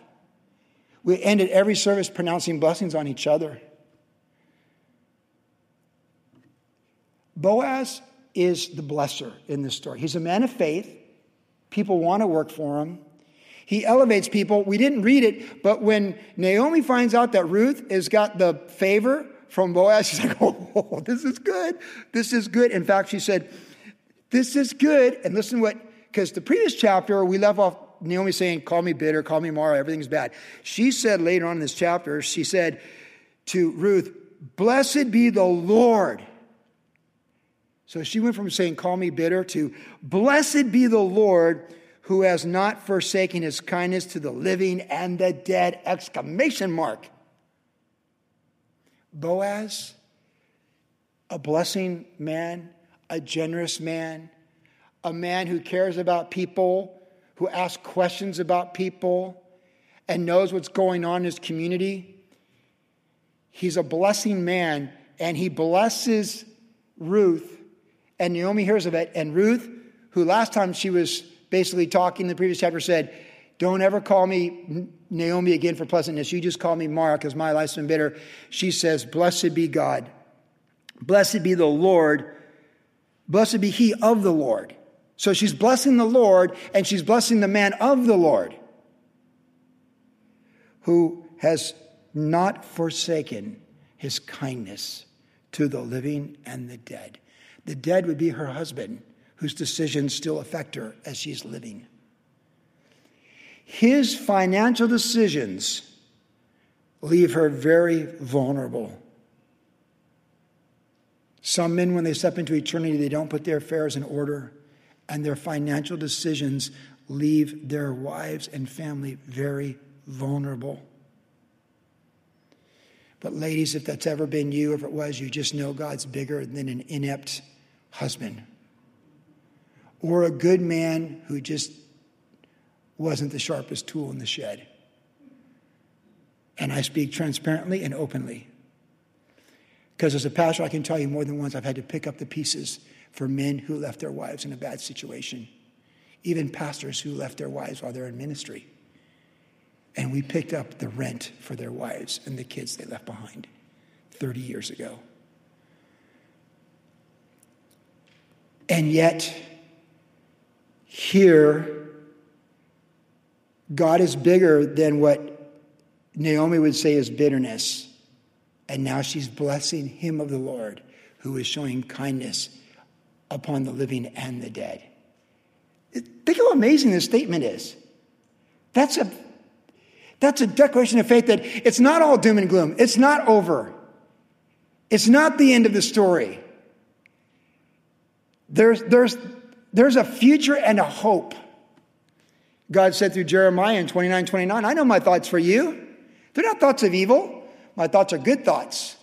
We 1.04 1.22
ended 1.22 1.50
every 1.50 1.76
service 1.76 2.10
pronouncing 2.10 2.58
blessings 2.60 2.94
on 2.94 3.06
each 3.06 3.26
other. 3.26 3.60
Boaz 7.36 8.02
is 8.34 8.70
the 8.70 8.82
blesser 8.82 9.32
in 9.48 9.62
this 9.62 9.74
story. 9.74 10.00
He's 10.00 10.16
a 10.16 10.20
man 10.20 10.42
of 10.42 10.50
faith. 10.50 10.90
People 11.70 12.00
want 12.00 12.22
to 12.22 12.26
work 12.26 12.50
for 12.50 12.80
him. 12.80 12.98
He 13.70 13.86
elevates 13.86 14.28
people. 14.28 14.64
We 14.64 14.78
didn't 14.78 15.02
read 15.02 15.22
it, 15.22 15.62
but 15.62 15.80
when 15.80 16.18
Naomi 16.36 16.82
finds 16.82 17.14
out 17.14 17.30
that 17.34 17.44
Ruth 17.44 17.88
has 17.88 18.08
got 18.08 18.36
the 18.36 18.54
favor 18.66 19.24
from 19.48 19.72
Boaz, 19.72 20.08
she's 20.08 20.24
like, 20.24 20.36
oh, 20.40 21.00
this 21.06 21.22
is 21.22 21.38
good. 21.38 21.78
This 22.10 22.32
is 22.32 22.48
good. 22.48 22.72
In 22.72 22.82
fact, 22.82 23.10
she 23.10 23.20
said, 23.20 23.48
this 24.30 24.56
is 24.56 24.72
good. 24.72 25.20
And 25.22 25.34
listen 25.34 25.60
what, 25.60 25.76
because 26.08 26.32
the 26.32 26.40
previous 26.40 26.74
chapter, 26.74 27.24
we 27.24 27.38
left 27.38 27.60
off 27.60 27.76
Naomi 28.00 28.32
saying, 28.32 28.62
call 28.62 28.82
me 28.82 28.92
bitter, 28.92 29.22
call 29.22 29.40
me 29.40 29.52
Mara, 29.52 29.78
everything's 29.78 30.08
bad. 30.08 30.32
She 30.64 30.90
said 30.90 31.22
later 31.22 31.46
on 31.46 31.52
in 31.52 31.60
this 31.60 31.72
chapter, 31.72 32.20
she 32.22 32.42
said 32.42 32.80
to 33.46 33.70
Ruth, 33.70 34.12
blessed 34.56 35.12
be 35.12 35.30
the 35.30 35.44
Lord. 35.44 36.20
So 37.86 38.02
she 38.02 38.18
went 38.18 38.34
from 38.34 38.50
saying, 38.50 38.74
call 38.74 38.96
me 38.96 39.10
bitter 39.10 39.44
to, 39.44 39.72
blessed 40.02 40.72
be 40.72 40.88
the 40.88 40.98
Lord 40.98 41.72
who 42.10 42.22
has 42.22 42.44
not 42.44 42.84
forsaken 42.84 43.40
his 43.40 43.60
kindness 43.60 44.04
to 44.04 44.18
the 44.18 44.32
living 44.32 44.80
and 44.80 45.16
the 45.16 45.32
dead! 45.32 45.78
Exclamation 45.84 46.68
mark. 46.68 47.06
Boaz, 49.12 49.94
a 51.30 51.38
blessing 51.38 52.04
man, 52.18 52.68
a 53.08 53.20
generous 53.20 53.78
man, 53.78 54.28
a 55.04 55.12
man 55.12 55.46
who 55.46 55.60
cares 55.60 55.98
about 55.98 56.32
people, 56.32 57.00
who 57.36 57.48
asks 57.48 57.80
questions 57.84 58.40
about 58.40 58.74
people, 58.74 59.40
and 60.08 60.26
knows 60.26 60.52
what's 60.52 60.66
going 60.66 61.04
on 61.04 61.18
in 61.18 61.26
his 61.26 61.38
community. 61.38 62.20
He's 63.52 63.76
a 63.76 63.84
blessing 63.84 64.44
man, 64.44 64.90
and 65.20 65.36
he 65.36 65.48
blesses 65.48 66.44
Ruth, 66.98 67.60
and 68.18 68.32
Naomi 68.32 68.64
hears 68.64 68.86
of 68.86 68.94
it. 68.94 69.12
And 69.14 69.32
Ruth, 69.32 69.70
who 70.10 70.24
last 70.24 70.52
time 70.52 70.72
she 70.72 70.90
was 70.90 71.22
basically 71.50 71.86
talking 71.86 72.24
in 72.24 72.28
the 72.28 72.34
previous 72.34 72.58
chapter, 72.58 72.80
said, 72.80 73.14
Don't 73.58 73.82
ever 73.82 74.00
call 74.00 74.26
me 74.26 74.88
Naomi 75.10 75.52
again 75.52 75.74
for 75.74 75.84
pleasantness. 75.84 76.32
You 76.32 76.40
just 76.40 76.60
call 76.60 76.76
me 76.76 76.88
Mara 76.88 77.18
because 77.18 77.34
my 77.34 77.52
life's 77.52 77.76
been 77.76 77.86
bitter. 77.86 78.16
She 78.48 78.70
says, 78.70 79.04
Blessed 79.04 79.54
be 79.54 79.68
God. 79.68 80.10
Blessed 81.02 81.42
be 81.42 81.54
the 81.54 81.66
Lord. 81.66 82.36
Blessed 83.28 83.60
be 83.60 83.70
he 83.70 83.94
of 83.94 84.22
the 84.22 84.32
Lord. 84.32 84.74
So 85.16 85.32
she's 85.32 85.52
blessing 85.52 85.98
the 85.98 86.06
Lord 86.06 86.56
and 86.72 86.86
she's 86.86 87.02
blessing 87.02 87.40
the 87.40 87.48
man 87.48 87.74
of 87.74 88.06
the 88.06 88.16
Lord 88.16 88.56
who 90.82 91.26
has 91.38 91.74
not 92.14 92.64
forsaken 92.64 93.60
his 93.96 94.18
kindness 94.18 95.06
to 95.52 95.68
the 95.68 95.80
living 95.80 96.36
and 96.46 96.70
the 96.70 96.78
dead. 96.78 97.18
The 97.66 97.74
dead 97.74 98.06
would 98.06 98.18
be 98.18 98.30
her 98.30 98.46
husband, 98.46 99.02
whose 99.40 99.54
decisions 99.54 100.14
still 100.14 100.38
affect 100.38 100.74
her 100.74 100.94
as 101.06 101.16
she's 101.16 101.46
living. 101.46 101.86
His 103.64 104.14
financial 104.14 104.86
decisions 104.86 105.96
leave 107.00 107.32
her 107.32 107.48
very 107.48 108.02
vulnerable. 108.02 109.00
Some 111.40 111.74
men, 111.74 111.94
when 111.94 112.04
they 112.04 112.12
step 112.12 112.36
into 112.36 112.52
eternity, 112.52 112.98
they 112.98 113.08
don't 113.08 113.30
put 113.30 113.44
their 113.44 113.56
affairs 113.56 113.96
in 113.96 114.02
order, 114.02 114.52
and 115.08 115.24
their 115.24 115.36
financial 115.36 115.96
decisions 115.96 116.70
leave 117.08 117.66
their 117.70 117.94
wives 117.94 118.46
and 118.46 118.68
family 118.68 119.16
very 119.26 119.78
vulnerable. 120.06 120.82
But, 123.20 123.32
ladies, 123.32 123.74
if 123.74 123.86
that's 123.86 124.06
ever 124.06 124.26
been 124.26 124.52
you, 124.52 124.74
if 124.74 124.82
it 124.82 124.92
was, 124.92 125.18
you 125.18 125.30
just 125.30 125.54
know 125.54 125.72
God's 125.72 126.04
bigger 126.04 126.44
than 126.44 126.68
an 126.68 126.84
inept 126.88 127.40
husband 127.90 128.42
or 130.02 130.24
a 130.24 130.30
good 130.30 130.60
man 130.60 131.22
who 131.26 131.40
just 131.40 131.72
wasn't 132.98 133.32
the 133.32 133.38
sharpest 133.38 133.86
tool 133.86 134.10
in 134.10 134.18
the 134.18 134.26
shed. 134.26 134.66
And 136.58 136.72
I 136.72 136.82
speak 136.82 137.12
transparently 137.12 137.82
and 137.84 137.94
openly. 137.94 138.46
Because 139.96 140.14
as 140.14 140.24
a 140.24 140.30
pastor, 140.30 140.62
I 140.62 140.68
can 140.68 140.82
tell 140.82 140.98
you 140.98 141.08
more 141.08 141.24
than 141.24 141.38
once 141.38 141.54
I've 141.54 141.64
had 141.64 141.76
to 141.76 141.82
pick 141.82 142.06
up 142.06 142.18
the 142.18 142.26
pieces 142.26 142.80
for 143.12 143.28
men 143.28 143.58
who 143.58 143.76
left 143.76 144.00
their 144.00 144.10
wives 144.10 144.44
in 144.44 144.52
a 144.52 144.56
bad 144.56 144.80
situation, 144.80 145.48
even 146.24 146.48
pastors 146.48 147.00
who 147.00 147.12
left 147.12 147.38
their 147.38 147.48
wives 147.48 147.82
while 147.82 147.92
they're 147.92 148.06
in 148.06 148.16
ministry 148.16 148.66
and 149.96 150.12
we 150.12 150.22
picked 150.22 150.52
up 150.52 150.78
the 150.78 150.88
rent 150.88 151.32
for 151.40 151.54
their 151.54 151.72
wives 151.72 152.20
and 152.24 152.38
the 152.38 152.44
kids 152.44 152.76
they 152.76 152.84
left 152.84 153.06
behind 153.06 153.46
30 154.12 154.40
years 154.40 154.70
ago. 154.70 154.98
And 158.68 158.92
yet, 158.92 159.34
here, 160.92 161.88
God 163.72 164.00
is 164.00 164.16
bigger 164.16 164.66
than 164.66 164.98
what 164.98 165.52
Naomi 166.16 166.58
would 166.58 166.74
say 166.74 166.94
is 166.94 167.08
bitterness. 167.08 167.88
And 168.68 168.82
now 168.82 169.00
she's 169.00 169.28
blessing 169.28 169.86
him 169.86 170.20
of 170.20 170.30
the 170.30 170.38
Lord 170.38 170.82
who 171.18 171.36
is 171.36 171.46
showing 171.46 171.84
kindness 171.84 172.48
upon 173.30 173.62
the 173.62 173.70
living 173.70 174.06
and 174.16 174.42
the 174.42 174.50
dead. 174.50 174.82
Think 175.92 176.38
how 176.38 176.50
amazing 176.50 176.90
this 176.90 177.04
statement 177.04 177.44
is. 177.44 177.76
That's 178.72 178.96
a 178.96 179.08
that's 180.18 180.40
a 180.40 180.46
declaration 180.48 180.98
of 180.98 181.06
faith 181.06 181.28
that 181.28 181.44
it's 181.44 181.78
not 181.78 182.02
all 182.02 182.18
doom 182.18 182.36
and 182.36 182.48
gloom. 182.48 182.74
It's 182.78 182.96
not 182.96 183.28
over. 183.28 183.72
It's 184.90 185.06
not 185.06 185.38
the 185.38 185.54
end 185.54 185.66
of 185.66 185.72
the 185.72 185.82
story. 185.82 186.40
There's, 188.48 188.82
there's, 188.82 189.16
there's 189.72 189.96
a 189.96 190.04
future 190.04 190.56
and 190.56 190.78
a 190.78 190.84
hope. 190.84 191.34
God 192.70 192.94
said 192.94 193.12
through 193.12 193.24
Jeremiah 193.24 193.78
in 193.78 193.86
29 193.86 194.26
29, 194.26 194.64
I 194.64 194.72
know 194.72 194.84
my 194.84 195.00
thoughts 195.00 195.28
for 195.28 195.38
you. 195.38 195.88
They're 196.34 196.44
not 196.44 196.60
thoughts 196.60 196.82
of 196.82 196.94
evil. 196.94 197.42
My 197.76 197.86
thoughts 197.86 198.12
are 198.12 198.18
good 198.18 198.44
thoughts, 198.44 198.96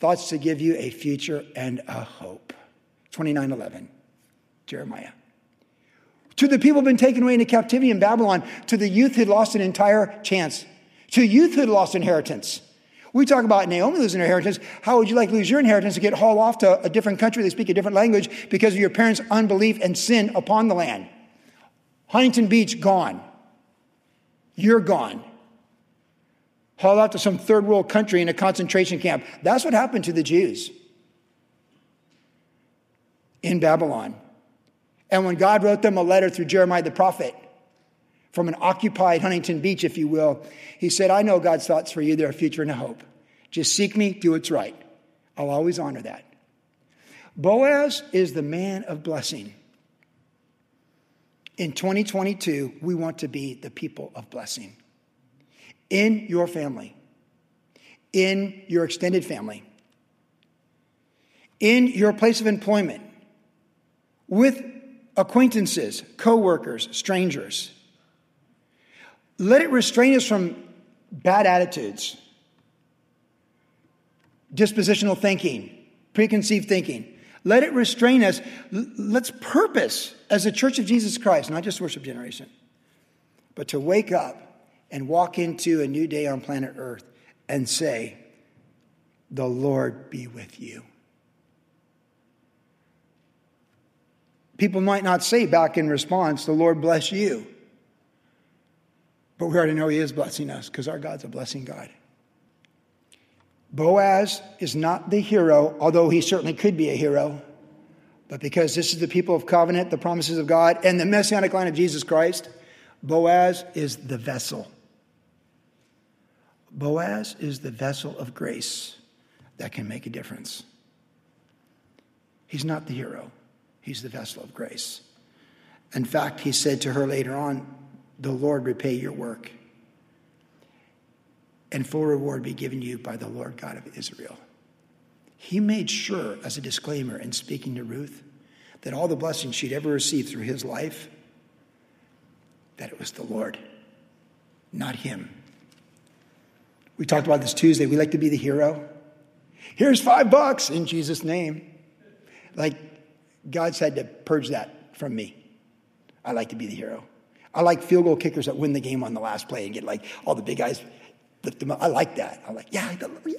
thoughts 0.00 0.28
to 0.30 0.38
give 0.38 0.60
you 0.60 0.74
a 0.76 0.90
future 0.90 1.44
and 1.54 1.80
a 1.86 2.04
hope. 2.04 2.52
29 3.10 3.52
11, 3.52 3.88
Jeremiah 4.66 5.10
to 6.36 6.48
the 6.48 6.58
people 6.58 6.80
who've 6.80 6.84
been 6.84 6.96
taken 6.96 7.22
away 7.22 7.34
into 7.34 7.46
captivity 7.46 7.90
in 7.90 7.98
Babylon, 7.98 8.42
to 8.66 8.76
the 8.76 8.88
youth 8.88 9.14
who'd 9.14 9.28
lost 9.28 9.54
an 9.54 9.60
entire 9.60 10.20
chance, 10.22 10.64
to 11.12 11.22
youth 11.22 11.54
who'd 11.54 11.68
lost 11.68 11.94
inheritance. 11.94 12.60
We 13.12 13.26
talk 13.26 13.44
about 13.44 13.68
Naomi 13.68 13.98
losing 13.98 14.20
her 14.20 14.24
inheritance. 14.24 14.58
How 14.80 14.96
would 14.96 15.10
you 15.10 15.16
like 15.16 15.28
to 15.28 15.34
lose 15.34 15.50
your 15.50 15.60
inheritance 15.60 15.94
to 15.94 16.00
get 16.00 16.14
hauled 16.14 16.38
off 16.38 16.58
to 16.58 16.80
a 16.80 16.88
different 16.88 17.18
country? 17.18 17.42
They 17.42 17.50
speak 17.50 17.68
a 17.68 17.74
different 17.74 17.94
language 17.94 18.48
because 18.48 18.72
of 18.72 18.80
your 18.80 18.90
parents' 18.90 19.20
unbelief 19.30 19.78
and 19.82 19.96
sin 19.96 20.32
upon 20.34 20.68
the 20.68 20.74
land. 20.74 21.08
Huntington 22.06 22.46
Beach, 22.46 22.80
gone. 22.80 23.22
You're 24.54 24.80
gone. 24.80 25.22
Hauled 26.76 26.98
out 26.98 27.12
to 27.12 27.18
some 27.18 27.38
third 27.38 27.66
world 27.66 27.88
country 27.88 28.22
in 28.22 28.28
a 28.28 28.34
concentration 28.34 28.98
camp. 28.98 29.24
That's 29.42 29.64
what 29.64 29.74
happened 29.74 30.04
to 30.04 30.12
the 30.12 30.22
Jews 30.22 30.70
in 33.42 33.60
Babylon. 33.60 34.16
And 35.10 35.26
when 35.26 35.34
God 35.34 35.62
wrote 35.62 35.82
them 35.82 35.98
a 35.98 36.02
letter 36.02 36.30
through 36.30 36.46
Jeremiah 36.46 36.82
the 36.82 36.90
prophet, 36.90 37.34
from 38.32 38.48
an 38.48 38.56
occupied 38.60 39.20
Huntington 39.20 39.60
Beach, 39.60 39.84
if 39.84 39.98
you 39.98 40.08
will, 40.08 40.44
he 40.78 40.88
said, 40.88 41.10
I 41.10 41.22
know 41.22 41.38
God's 41.38 41.66
thoughts 41.66 41.92
for 41.92 42.00
you. 42.00 42.16
They're 42.16 42.30
a 42.30 42.34
future 42.34 42.62
and 42.62 42.70
a 42.70 42.74
hope. 42.74 43.02
Just 43.50 43.76
seek 43.76 43.96
me, 43.96 44.12
do 44.12 44.32
what's 44.32 44.50
right. 44.50 44.74
I'll 45.36 45.50
always 45.50 45.78
honor 45.78 46.02
that. 46.02 46.24
Boaz 47.36 48.02
is 48.12 48.32
the 48.32 48.42
man 48.42 48.84
of 48.84 49.02
blessing. 49.02 49.54
In 51.58 51.72
2022, 51.72 52.72
we 52.80 52.94
want 52.94 53.18
to 53.18 53.28
be 53.28 53.54
the 53.54 53.70
people 53.70 54.10
of 54.14 54.30
blessing 54.30 54.76
in 55.90 56.26
your 56.28 56.46
family, 56.46 56.96
in 58.12 58.62
your 58.68 58.84
extended 58.84 59.24
family, 59.24 59.62
in 61.60 61.86
your 61.88 62.14
place 62.14 62.40
of 62.40 62.46
employment, 62.46 63.02
with 64.28 64.64
acquaintances, 65.16 66.02
co-workers, 66.16 66.88
strangers. 66.92 67.71
Let 69.38 69.62
it 69.62 69.70
restrain 69.70 70.14
us 70.14 70.26
from 70.26 70.56
bad 71.10 71.46
attitudes, 71.46 72.16
dispositional 74.54 75.18
thinking, 75.18 75.76
preconceived 76.14 76.68
thinking. 76.68 77.08
Let 77.44 77.62
it 77.62 77.72
restrain 77.72 78.22
us. 78.22 78.40
Let's 78.70 79.32
purpose 79.40 80.14
as 80.30 80.46
a 80.46 80.52
church 80.52 80.78
of 80.78 80.86
Jesus 80.86 81.18
Christ, 81.18 81.50
not 81.50 81.64
just 81.64 81.80
worship 81.80 82.02
generation, 82.02 82.48
but 83.54 83.68
to 83.68 83.80
wake 83.80 84.12
up 84.12 84.68
and 84.90 85.08
walk 85.08 85.38
into 85.38 85.80
a 85.80 85.88
new 85.88 86.06
day 86.06 86.26
on 86.26 86.40
planet 86.40 86.74
Earth 86.76 87.04
and 87.48 87.68
say, 87.68 88.16
The 89.30 89.46
Lord 89.46 90.10
be 90.10 90.26
with 90.28 90.60
you. 90.60 90.84
People 94.58 94.80
might 94.80 95.02
not 95.02 95.24
say 95.24 95.46
back 95.46 95.76
in 95.76 95.88
response, 95.88 96.44
The 96.44 96.52
Lord 96.52 96.80
bless 96.80 97.10
you. 97.10 97.46
But 99.42 99.48
we 99.48 99.56
already 99.56 99.74
know 99.74 99.88
He 99.88 99.98
is 99.98 100.12
blessing 100.12 100.50
us 100.50 100.68
because 100.68 100.86
our 100.86 101.00
God's 101.00 101.24
a 101.24 101.28
blessing 101.28 101.64
God. 101.64 101.90
Boaz 103.72 104.40
is 104.60 104.76
not 104.76 105.10
the 105.10 105.18
hero, 105.18 105.76
although 105.80 106.08
he 106.10 106.20
certainly 106.20 106.54
could 106.54 106.76
be 106.76 106.90
a 106.90 106.94
hero. 106.94 107.42
But 108.28 108.40
because 108.40 108.76
this 108.76 108.92
is 108.92 109.00
the 109.00 109.08
people 109.08 109.34
of 109.34 109.44
covenant, 109.44 109.90
the 109.90 109.98
promises 109.98 110.38
of 110.38 110.46
God, 110.46 110.84
and 110.84 111.00
the 111.00 111.04
messianic 111.04 111.52
line 111.52 111.66
of 111.66 111.74
Jesus 111.74 112.04
Christ, 112.04 112.50
Boaz 113.02 113.64
is 113.74 113.96
the 113.96 114.16
vessel. 114.16 114.70
Boaz 116.70 117.34
is 117.40 117.58
the 117.58 117.72
vessel 117.72 118.16
of 118.18 118.34
grace 118.34 118.94
that 119.56 119.72
can 119.72 119.88
make 119.88 120.06
a 120.06 120.10
difference. 120.10 120.62
He's 122.46 122.64
not 122.64 122.86
the 122.86 122.94
hero. 122.94 123.32
He's 123.80 124.02
the 124.02 124.08
vessel 124.08 124.44
of 124.44 124.54
grace. 124.54 125.00
In 125.96 126.04
fact, 126.04 126.38
he 126.38 126.52
said 126.52 126.80
to 126.82 126.92
her 126.92 127.08
later 127.08 127.34
on, 127.34 127.81
The 128.22 128.30
Lord 128.30 128.64
repay 128.64 128.94
your 128.94 129.10
work, 129.10 129.50
and 131.72 131.84
full 131.84 132.06
reward 132.06 132.44
be 132.44 132.54
given 132.54 132.80
you 132.80 132.96
by 132.96 133.16
the 133.16 133.26
Lord 133.26 133.56
God 133.56 133.76
of 133.76 133.98
Israel. 133.98 134.38
He 135.36 135.58
made 135.58 135.90
sure, 135.90 136.38
as 136.44 136.56
a 136.56 136.60
disclaimer 136.60 137.18
in 137.18 137.32
speaking 137.32 137.74
to 137.74 137.82
Ruth, 137.82 138.22
that 138.82 138.94
all 138.94 139.08
the 139.08 139.16
blessings 139.16 139.56
she'd 139.56 139.72
ever 139.72 139.90
received 139.90 140.28
through 140.28 140.42
his 140.42 140.64
life 140.64 141.08
that 142.76 142.92
it 142.92 142.98
was 143.00 143.10
the 143.10 143.24
Lord, 143.24 143.58
not 144.72 144.94
him. 144.94 145.28
We 146.98 147.04
talked 147.04 147.26
about 147.26 147.40
this 147.40 147.54
Tuesday. 147.54 147.86
We 147.86 147.96
like 147.96 148.12
to 148.12 148.18
be 148.18 148.28
the 148.28 148.36
hero. 148.36 148.88
Here's 149.74 150.00
five 150.00 150.30
bucks 150.30 150.70
in 150.70 150.86
Jesus' 150.86 151.24
name. 151.24 151.74
Like, 152.54 152.76
God's 153.50 153.80
had 153.80 153.96
to 153.96 154.04
purge 154.04 154.50
that 154.50 154.96
from 154.96 155.12
me. 155.12 155.36
I 156.24 156.32
like 156.32 156.50
to 156.50 156.56
be 156.56 156.66
the 156.66 156.74
hero. 156.76 157.02
I 157.54 157.62
like 157.62 157.82
field 157.82 158.04
goal 158.04 158.16
kickers 158.16 158.46
that 158.46 158.56
win 158.56 158.72
the 158.72 158.80
game 158.80 159.04
on 159.04 159.14
the 159.14 159.20
last 159.20 159.48
play 159.48 159.64
and 159.66 159.74
get 159.74 159.84
like 159.84 160.04
all 160.24 160.34
the 160.34 160.42
big 160.42 160.58
guys 160.58 160.82
lift 161.44 161.58
them 161.60 161.70
up. 161.70 161.82
I 161.82 161.88
like 161.88 162.16
that. 162.16 162.42
I'm 162.46 162.54
like, 162.54 162.68
yeah, 162.70 162.86
I 162.86 162.98
yeah. 163.26 163.36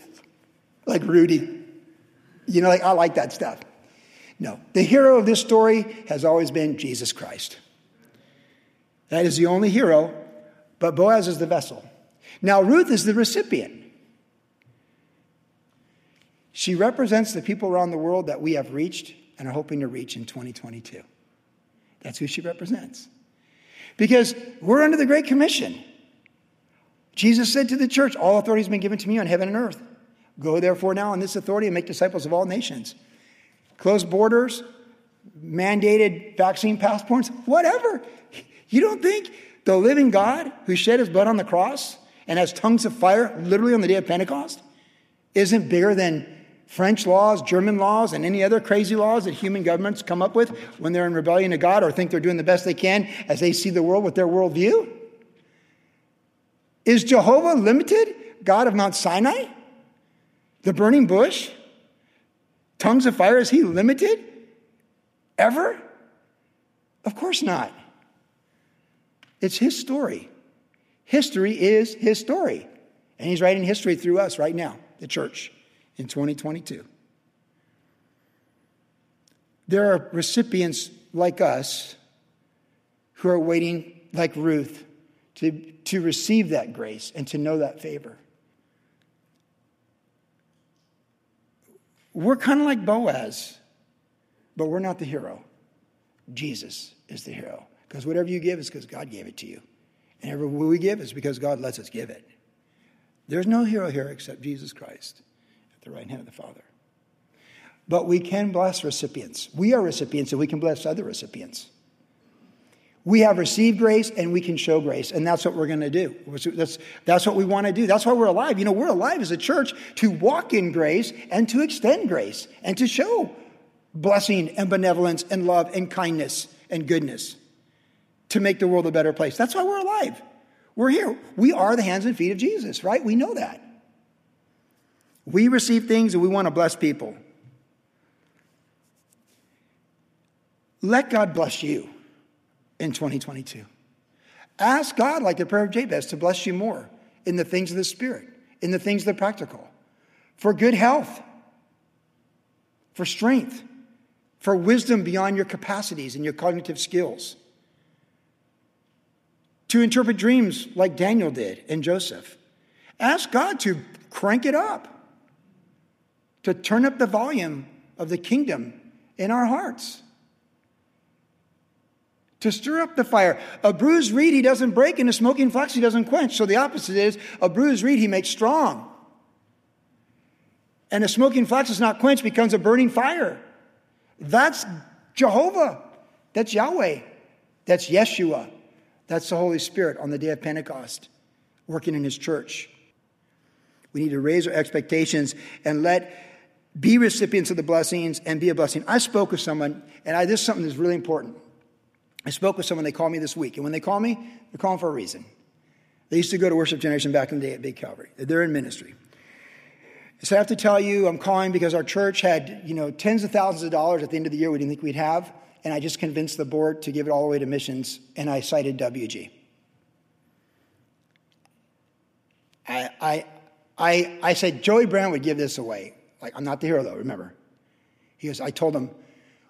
like 0.85 1.03
Rudy. 1.03 1.61
You 2.45 2.61
know, 2.61 2.67
like 2.67 2.83
I 2.83 2.91
like 2.91 3.15
that 3.15 3.33
stuff. 3.33 3.59
No, 4.39 4.59
the 4.73 4.81
hero 4.81 5.17
of 5.17 5.25
this 5.25 5.39
story 5.39 5.83
has 6.09 6.25
always 6.25 6.51
been 6.51 6.77
Jesus 6.77 7.13
Christ. 7.13 7.57
That 9.09 9.25
is 9.25 9.37
the 9.37 9.45
only 9.45 9.69
hero, 9.69 10.13
but 10.79 10.95
Boaz 10.95 11.27
is 11.27 11.37
the 11.37 11.45
vessel. 11.45 11.87
Now, 12.41 12.61
Ruth 12.61 12.89
is 12.89 13.05
the 13.05 13.13
recipient. 13.13 13.83
She 16.51 16.75
represents 16.75 17.33
the 17.33 17.41
people 17.41 17.69
around 17.69 17.91
the 17.91 17.97
world 17.97 18.27
that 18.27 18.41
we 18.41 18.53
have 18.53 18.73
reached 18.73 19.13
and 19.37 19.47
are 19.47 19.51
hoping 19.51 19.79
to 19.79 19.87
reach 19.87 20.15
in 20.15 20.25
2022. 20.25 21.01
That's 22.01 22.17
who 22.17 22.27
she 22.27 22.41
represents. 22.41 23.07
Because 23.97 24.35
we're 24.61 24.81
under 24.81 24.97
the 24.97 25.05
Great 25.05 25.25
Commission. 25.25 25.83
Jesus 27.15 27.53
said 27.53 27.69
to 27.69 27.77
the 27.77 27.87
church, 27.87 28.15
All 28.15 28.39
authority 28.39 28.61
has 28.61 28.69
been 28.69 28.79
given 28.79 28.97
to 28.97 29.07
me 29.07 29.19
on 29.19 29.27
heaven 29.27 29.47
and 29.47 29.57
earth. 29.57 29.81
Go 30.39 30.59
therefore 30.59 30.93
now 30.93 31.13
in 31.13 31.19
this 31.19 31.35
authority 31.35 31.67
and 31.67 31.73
make 31.73 31.85
disciples 31.85 32.25
of 32.25 32.33
all 32.33 32.45
nations. 32.45 32.95
Closed 33.77 34.09
borders, 34.09 34.63
mandated 35.43 36.37
vaccine 36.37 36.77
passports, 36.77 37.29
whatever. 37.45 38.01
You 38.69 38.81
don't 38.81 39.01
think 39.01 39.31
the 39.65 39.77
living 39.77 40.09
God 40.09 40.51
who 40.65 40.75
shed 40.75 40.99
his 40.99 41.09
blood 41.09 41.27
on 41.27 41.37
the 41.37 41.43
cross 41.43 41.97
and 42.27 42.39
has 42.39 42.51
tongues 42.51 42.85
of 42.85 42.93
fire 42.93 43.39
literally 43.41 43.73
on 43.73 43.81
the 43.81 43.87
day 43.87 43.95
of 43.95 44.07
Pentecost 44.07 44.61
isn't 45.35 45.69
bigger 45.69 45.93
than 45.93 46.42
French 46.73 47.05
laws, 47.05 47.43
German 47.43 47.77
laws, 47.77 48.13
and 48.13 48.25
any 48.25 48.43
other 48.43 48.59
crazy 48.59 48.95
laws 48.95 49.25
that 49.25 49.35
human 49.35 49.61
governments 49.61 50.01
come 50.01 50.23
up 50.23 50.33
with 50.33 50.49
when 50.79 50.91
they're 50.91 51.05
in 51.05 51.13
rebellion 51.13 51.51
to 51.51 51.57
God 51.59 51.83
or 51.83 51.91
think 51.91 52.09
they're 52.09 52.19
doing 52.19 52.35
the 52.35 52.43
best 52.43 52.65
they 52.65 52.73
can 52.73 53.07
as 53.27 53.39
they 53.39 53.53
see 53.53 53.69
the 53.69 53.83
world 53.83 54.03
with 54.03 54.15
their 54.15 54.25
worldview? 54.25 54.89
Is 56.83 57.03
Jehovah 57.03 57.53
limited? 57.53 58.15
God 58.43 58.65
of 58.65 58.73
Mount 58.73 58.95
Sinai? 58.95 59.45
The 60.63 60.73
burning 60.73 61.05
bush? 61.05 61.51
Tongues 62.79 63.05
of 63.05 63.15
fire? 63.15 63.37
Is 63.37 63.51
he 63.51 63.61
limited? 63.61 64.23
Ever? 65.37 65.79
Of 67.05 67.15
course 67.15 67.43
not. 67.43 67.71
It's 69.41 69.59
his 69.59 69.79
story. 69.79 70.27
History 71.05 71.51
is 71.51 71.93
his 71.93 72.19
story. 72.19 72.67
And 73.19 73.29
he's 73.29 73.41
writing 73.41 73.63
history 73.63 73.95
through 73.95 74.17
us 74.17 74.39
right 74.39 74.55
now, 74.55 74.79
the 74.99 75.05
church 75.05 75.51
in 75.97 76.07
2022. 76.07 76.85
There 79.67 79.93
are 79.93 80.09
recipients 80.11 80.91
like 81.13 81.41
us 81.41 81.95
who 83.13 83.29
are 83.29 83.39
waiting, 83.39 84.01
like 84.11 84.35
Ruth, 84.35 84.83
to, 85.35 85.51
to 85.85 86.01
receive 86.01 86.49
that 86.49 86.73
grace 86.73 87.11
and 87.15 87.27
to 87.29 87.37
know 87.37 87.59
that 87.59 87.81
favor. 87.81 88.17
We're 92.13 92.35
kind 92.35 92.59
of 92.59 92.67
like 92.67 92.85
Boaz, 92.85 93.57
but 94.55 94.67
we're 94.67 94.79
not 94.79 94.99
the 94.99 95.05
hero. 95.05 95.43
Jesus 96.33 96.93
is 97.07 97.23
the 97.23 97.31
hero. 97.31 97.65
Because 97.87 98.05
whatever 98.05 98.29
you 98.29 98.39
give 98.39 98.59
is 98.59 98.67
because 98.67 98.85
God 98.85 99.09
gave 99.09 99.27
it 99.27 99.37
to 99.37 99.47
you. 99.47 99.61
And 100.21 100.39
whatever 100.39 100.47
we 100.47 100.77
give 100.77 100.99
is 100.99 101.13
because 101.13 101.39
God 101.39 101.59
lets 101.59 101.79
us 101.79 101.89
give 101.89 102.09
it. 102.09 102.27
There's 103.27 103.47
no 103.47 103.63
hero 103.63 103.89
here 103.89 104.09
except 104.09 104.41
Jesus 104.41 104.73
Christ 104.73 105.21
the 105.83 105.91
right 105.91 106.07
hand 106.07 106.19
of 106.19 106.25
the 106.25 106.31
Father. 106.31 106.63
But 107.87 108.07
we 108.07 108.19
can 108.19 108.51
bless 108.51 108.83
recipients. 108.83 109.49
We 109.53 109.73
are 109.73 109.81
recipients 109.81 110.31
and 110.31 110.39
we 110.39 110.47
can 110.47 110.59
bless 110.59 110.85
other 110.85 111.03
recipients. 111.03 111.67
We 113.05 113.19
have 113.21 113.37
received 113.37 113.79
grace 113.79 114.09
and 114.09 114.31
we 114.31 114.39
can 114.39 114.55
show 114.55 114.79
grace, 114.79 115.11
and 115.11 115.27
that's 115.27 115.43
what 115.43 115.55
we're 115.55 115.67
going 115.67 115.81
to 115.81 115.89
do. 115.89 116.15
That's, 116.55 116.77
that's 117.03 117.25
what 117.25 117.35
we 117.35 117.43
want 117.43 117.67
to 117.67 117.73
do. 117.73 117.85
That's 117.85 118.05
why 118.05 118.13
we're 118.13 118.27
alive. 118.27 118.59
You 118.59 118.65
know, 118.65 118.71
we're 118.71 118.87
alive 118.87 119.19
as 119.19 119.31
a 119.31 119.37
church 119.37 119.73
to 119.95 120.09
walk 120.09 120.53
in 120.53 120.71
grace 120.71 121.11
and 121.29 121.49
to 121.49 121.61
extend 121.61 122.07
grace 122.07 122.47
and 122.63 122.77
to 122.77 122.87
show 122.87 123.29
blessing 123.93 124.49
and 124.51 124.69
benevolence 124.69 125.25
and 125.29 125.45
love 125.45 125.69
and 125.73 125.91
kindness 125.91 126.47
and 126.69 126.87
goodness 126.87 127.35
to 128.29 128.39
make 128.39 128.59
the 128.59 128.67
world 128.67 128.87
a 128.87 128.91
better 128.91 129.11
place. 129.11 129.35
That's 129.35 129.53
why 129.53 129.63
we're 129.63 129.79
alive. 129.79 130.21
We're 130.75 130.89
here. 130.89 131.19
We 131.35 131.51
are 131.51 131.75
the 131.75 131.83
hands 131.83 132.05
and 132.05 132.15
feet 132.15 132.31
of 132.31 132.37
Jesus, 132.37 132.85
right? 132.85 133.03
We 133.03 133.15
know 133.15 133.33
that. 133.33 133.61
We 135.25 135.47
receive 135.47 135.85
things 135.85 136.13
and 136.13 136.21
we 136.21 136.27
want 136.27 136.47
to 136.47 136.51
bless 136.51 136.75
people. 136.75 137.15
Let 140.81 141.09
God 141.09 141.33
bless 141.33 141.63
you 141.63 141.89
in 142.79 142.91
2022. 142.91 143.65
Ask 144.59 144.95
God, 144.95 145.23
like 145.23 145.37
the 145.37 145.45
prayer 145.45 145.63
of 145.63 145.71
Jabez, 145.71 146.07
to 146.07 146.17
bless 146.17 146.45
you 146.45 146.53
more 146.53 146.89
in 147.25 147.37
the 147.37 147.45
things 147.45 147.71
of 147.71 147.77
the 147.77 147.83
Spirit, 147.83 148.27
in 148.61 148.71
the 148.71 148.79
things 148.79 149.03
of 149.03 149.05
the 149.05 149.13
practical, 149.13 149.65
for 150.37 150.53
good 150.53 150.73
health, 150.73 151.21
for 152.93 153.05
strength, 153.05 153.63
for 154.39 154.55
wisdom 154.55 155.03
beyond 155.03 155.37
your 155.37 155.45
capacities 155.45 156.15
and 156.15 156.23
your 156.23 156.33
cognitive 156.33 156.77
skills, 156.77 157.37
to 159.69 159.81
interpret 159.81 160.17
dreams 160.17 160.67
like 160.75 160.97
Daniel 160.97 161.31
did 161.31 161.63
and 161.69 161.81
Joseph. 161.81 162.37
Ask 162.99 163.31
God 163.31 163.59
to 163.61 163.79
crank 164.09 164.45
it 164.45 164.53
up 164.53 164.87
to 166.43 166.53
turn 166.53 166.85
up 166.85 166.97
the 166.97 167.07
volume 167.07 167.65
of 167.97 168.09
the 168.09 168.17
kingdom 168.17 168.73
in 169.17 169.31
our 169.31 169.45
hearts. 169.45 170.01
To 172.41 172.51
stir 172.51 172.81
up 172.81 172.95
the 172.95 173.05
fire. 173.05 173.39
A 173.63 173.71
bruised 173.71 174.11
reed 174.11 174.33
he 174.33 174.41
doesn't 174.41 174.71
break, 174.71 174.99
and 174.99 175.09
a 175.09 175.13
smoking 175.13 175.49
flax 175.49 175.73
he 175.73 175.81
doesn't 175.81 176.05
quench. 176.05 176.35
So 176.35 176.45
the 176.45 176.57
opposite 176.57 176.97
is 176.97 177.17
a 177.41 177.47
bruised 177.47 177.83
reed 177.83 177.99
he 177.99 178.07
makes 178.07 178.27
strong. 178.27 178.89
And 180.91 181.03
a 181.03 181.07
smoking 181.07 181.45
flax 181.45 181.69
is 181.69 181.79
not 181.79 181.99
quenched, 181.99 182.21
becomes 182.21 182.53
a 182.53 182.59
burning 182.59 182.89
fire. 182.89 183.39
That's 184.19 184.65
Jehovah. 185.15 185.81
That's 186.33 186.53
Yahweh. 186.53 186.99
That's 187.65 187.89
Yeshua. 187.89 188.49
That's 189.07 189.29
the 189.29 189.37
Holy 189.37 189.59
Spirit 189.59 189.97
on 189.97 190.09
the 190.09 190.17
day 190.17 190.29
of 190.29 190.41
Pentecost 190.41 191.07
working 191.67 191.95
in 191.95 192.03
his 192.03 192.17
church. 192.17 192.69
We 193.93 194.01
need 194.01 194.09
to 194.09 194.19
raise 194.19 194.47
our 194.47 194.53
expectations 194.53 195.35
and 195.63 195.81
let 195.83 196.32
be 196.79 196.97
recipients 196.97 197.51
of 197.51 197.57
the 197.57 197.63
blessings 197.63 198.19
and 198.25 198.39
be 198.39 198.49
a 198.49 198.55
blessing. 198.55 198.83
I 198.87 198.97
spoke 198.97 199.31
with 199.31 199.41
someone, 199.41 199.83
and 200.05 200.17
I, 200.17 200.25
this 200.25 200.39
is 200.39 200.45
something 200.45 200.65
that's 200.65 200.77
really 200.77 200.95
important. 200.95 201.37
I 202.25 202.29
spoke 202.29 202.57
with 202.57 202.65
someone, 202.65 202.83
they 202.83 202.91
called 202.91 203.11
me 203.11 203.19
this 203.19 203.37
week, 203.37 203.57
and 203.57 203.63
when 203.63 203.73
they 203.73 203.79
call 203.79 203.99
me, 203.99 204.15
they're 204.15 204.57
calling 204.57 204.79
for 204.79 204.89
a 204.89 204.93
reason. 204.93 205.25
They 206.09 206.17
used 206.17 206.31
to 206.31 206.37
go 206.37 206.49
to 206.49 206.55
Worship 206.55 206.79
Generation 206.79 207.11
back 207.11 207.31
in 207.31 207.39
the 207.39 207.47
day 207.47 207.53
at 207.53 207.61
Big 207.61 207.75
Calvary. 207.75 208.09
They're 208.17 208.43
in 208.43 208.53
ministry. 208.53 208.95
So 210.21 210.35
I 210.35 210.37
have 210.37 210.47
to 210.47 210.55
tell 210.55 210.79
you, 210.79 211.07
I'm 211.07 211.17
calling 211.17 211.51
because 211.51 211.73
our 211.73 211.83
church 211.83 212.21
had, 212.21 212.61
you 212.65 212.73
know, 212.73 212.91
tens 212.91 213.23
of 213.23 213.31
thousands 213.31 213.63
of 213.63 213.71
dollars 213.71 214.03
at 214.03 214.09
the 214.09 214.15
end 214.15 214.25
of 214.25 214.31
the 214.31 214.37
year 214.37 214.51
we 214.51 214.57
didn't 214.57 214.69
think 214.69 214.81
we'd 214.81 214.95
have, 214.95 215.33
and 215.63 215.73
I 215.73 215.79
just 215.79 215.99
convinced 215.99 216.37
the 216.37 216.45
board 216.45 216.81
to 216.83 216.91
give 216.91 217.07
it 217.07 217.09
all 217.09 217.23
the 217.23 217.27
way 217.27 217.39
to 217.39 217.45
missions, 217.45 217.99
and 218.15 218.29
I 218.29 218.39
cited 218.39 218.77
WG. 218.77 219.31
I, 222.67 222.89
I, 223.01 223.25
I, 223.77 224.19
I 224.23 224.33
said 224.33 224.63
Joey 224.63 224.85
Buran 224.85 225.11
would 225.11 225.23
give 225.23 225.37
this 225.37 225.57
away. 225.57 225.93
Like, 226.23 226.37
I'm 226.37 226.45
not 226.45 226.61
the 226.61 226.67
hero, 226.67 226.81
though, 226.83 226.95
remember. 226.95 227.35
He 228.15 228.27
goes, 228.27 228.39
I 228.39 228.49
told 228.49 228.73
them 228.73 228.89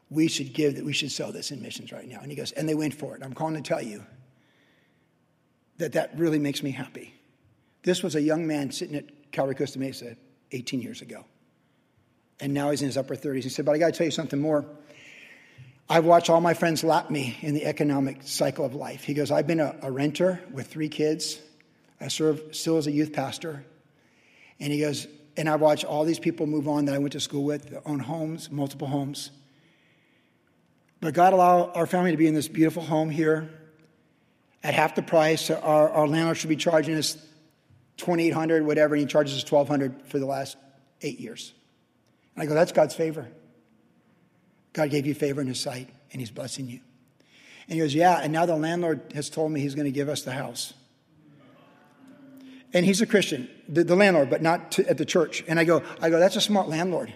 we 0.09 0.27
should 0.27 0.53
give 0.53 0.75
that 0.75 0.83
we 0.83 0.91
should 0.91 1.11
sell 1.11 1.31
this 1.31 1.51
in 1.51 1.61
missions 1.61 1.91
right 1.91 2.07
now. 2.07 2.19
And 2.19 2.31
he 2.31 2.35
goes, 2.35 2.51
and 2.51 2.67
they 2.67 2.73
went 2.73 2.95
for 2.95 3.15
it. 3.15 3.21
I'm 3.23 3.33
calling 3.33 3.53
to 3.53 3.61
tell 3.61 3.81
you 3.81 4.03
that 5.77 5.93
that 5.93 6.17
really 6.17 6.39
makes 6.39 6.63
me 6.63 6.71
happy. 6.71 7.13
This 7.83 8.01
was 8.01 8.15
a 8.15 8.21
young 8.21 8.47
man 8.47 8.71
sitting 8.71 8.95
at 8.95 9.31
Calvary 9.31 9.53
Costa 9.53 9.77
Mesa 9.77 10.17
18 10.51 10.81
years 10.81 11.01
ago. 11.01 11.25
And 12.39 12.55
now 12.55 12.71
he's 12.71 12.81
in 12.81 12.87
his 12.87 12.97
upper 12.97 13.15
30s. 13.15 13.43
He 13.43 13.49
said, 13.49 13.65
But 13.65 13.75
I 13.75 13.77
got 13.77 13.87
to 13.87 13.91
tell 13.91 14.05
you 14.05 14.11
something 14.11 14.41
more. 14.41 14.65
I've 15.87 16.05
watched 16.05 16.31
all 16.31 16.41
my 16.41 16.55
friends 16.55 16.83
lap 16.83 17.11
me 17.11 17.37
in 17.41 17.53
the 17.53 17.65
economic 17.65 18.23
cycle 18.23 18.65
of 18.65 18.73
life. 18.73 19.03
He 19.03 19.13
goes, 19.13 19.29
I've 19.29 19.45
been 19.45 19.59
a, 19.59 19.75
a 19.83 19.91
renter 19.91 20.41
with 20.51 20.67
three 20.67 20.89
kids. 20.89 21.39
I 22.01 22.07
serve 22.07 22.41
still 22.51 22.77
as 22.77 22.87
a 22.87 22.91
youth 22.91 23.13
pastor. 23.13 23.63
And 24.59 24.73
he 24.73 24.79
goes, 24.79 25.05
and 25.35 25.49
I 25.49 25.55
watched 25.55 25.85
all 25.85 26.05
these 26.05 26.19
people 26.19 26.47
move 26.47 26.67
on 26.67 26.85
that 26.85 26.95
I 26.95 26.99
went 26.99 27.13
to 27.13 27.19
school 27.19 27.43
with, 27.43 27.75
own 27.85 27.99
homes, 27.99 28.51
multiple 28.51 28.87
homes. 28.87 29.31
But 31.01 31.13
God 31.13 31.33
allowed 31.33 31.71
our 31.75 31.85
family 31.85 32.11
to 32.11 32.17
be 32.17 32.27
in 32.27 32.33
this 32.33 32.47
beautiful 32.47 32.83
home 32.83 33.09
here 33.09 33.49
at 34.63 34.73
half 34.73 34.95
the 34.95 35.01
price. 35.01 35.49
Our, 35.49 35.89
our 35.89 36.07
landlord 36.07 36.37
should 36.37 36.49
be 36.49 36.55
charging 36.55 36.95
us 36.95 37.17
2800 37.97 38.65
whatever, 38.65 38.95
and 38.95 39.01
he 39.01 39.07
charges 39.07 39.35
us 39.35 39.49
1200 39.49 40.07
for 40.07 40.19
the 40.19 40.25
last 40.25 40.57
eight 41.01 41.19
years. 41.19 41.53
And 42.35 42.43
I 42.43 42.45
go, 42.45 42.53
that's 42.53 42.71
God's 42.71 42.95
favor. 42.95 43.27
God 44.71 44.89
gave 44.89 45.05
you 45.05 45.13
favor 45.13 45.41
in 45.41 45.47
his 45.47 45.59
sight, 45.59 45.89
and 46.11 46.19
he's 46.19 46.31
blessing 46.31 46.67
you. 46.67 46.79
And 47.67 47.75
he 47.75 47.79
goes, 47.79 47.95
Yeah, 47.95 48.19
and 48.21 48.33
now 48.33 48.45
the 48.45 48.55
landlord 48.55 49.13
has 49.15 49.29
told 49.29 49.51
me 49.51 49.61
he's 49.61 49.75
going 49.75 49.85
to 49.85 49.91
give 49.91 50.09
us 50.09 50.23
the 50.23 50.31
house. 50.31 50.73
And 52.73 52.85
he's 52.85 53.01
a 53.01 53.05
Christian, 53.05 53.47
the, 53.69 53.83
the 53.83 53.95
landlord, 53.95 54.29
but 54.29 54.41
not 54.41 54.71
to, 54.73 54.89
at 54.89 54.97
the 54.97 55.05
church. 55.05 55.43
And 55.47 55.59
I 55.59 55.63
go, 55.63 55.83
I 56.01 56.09
go, 56.09 56.19
that's 56.19 56.35
a 56.35 56.41
smart 56.41 56.69
landlord 56.69 57.13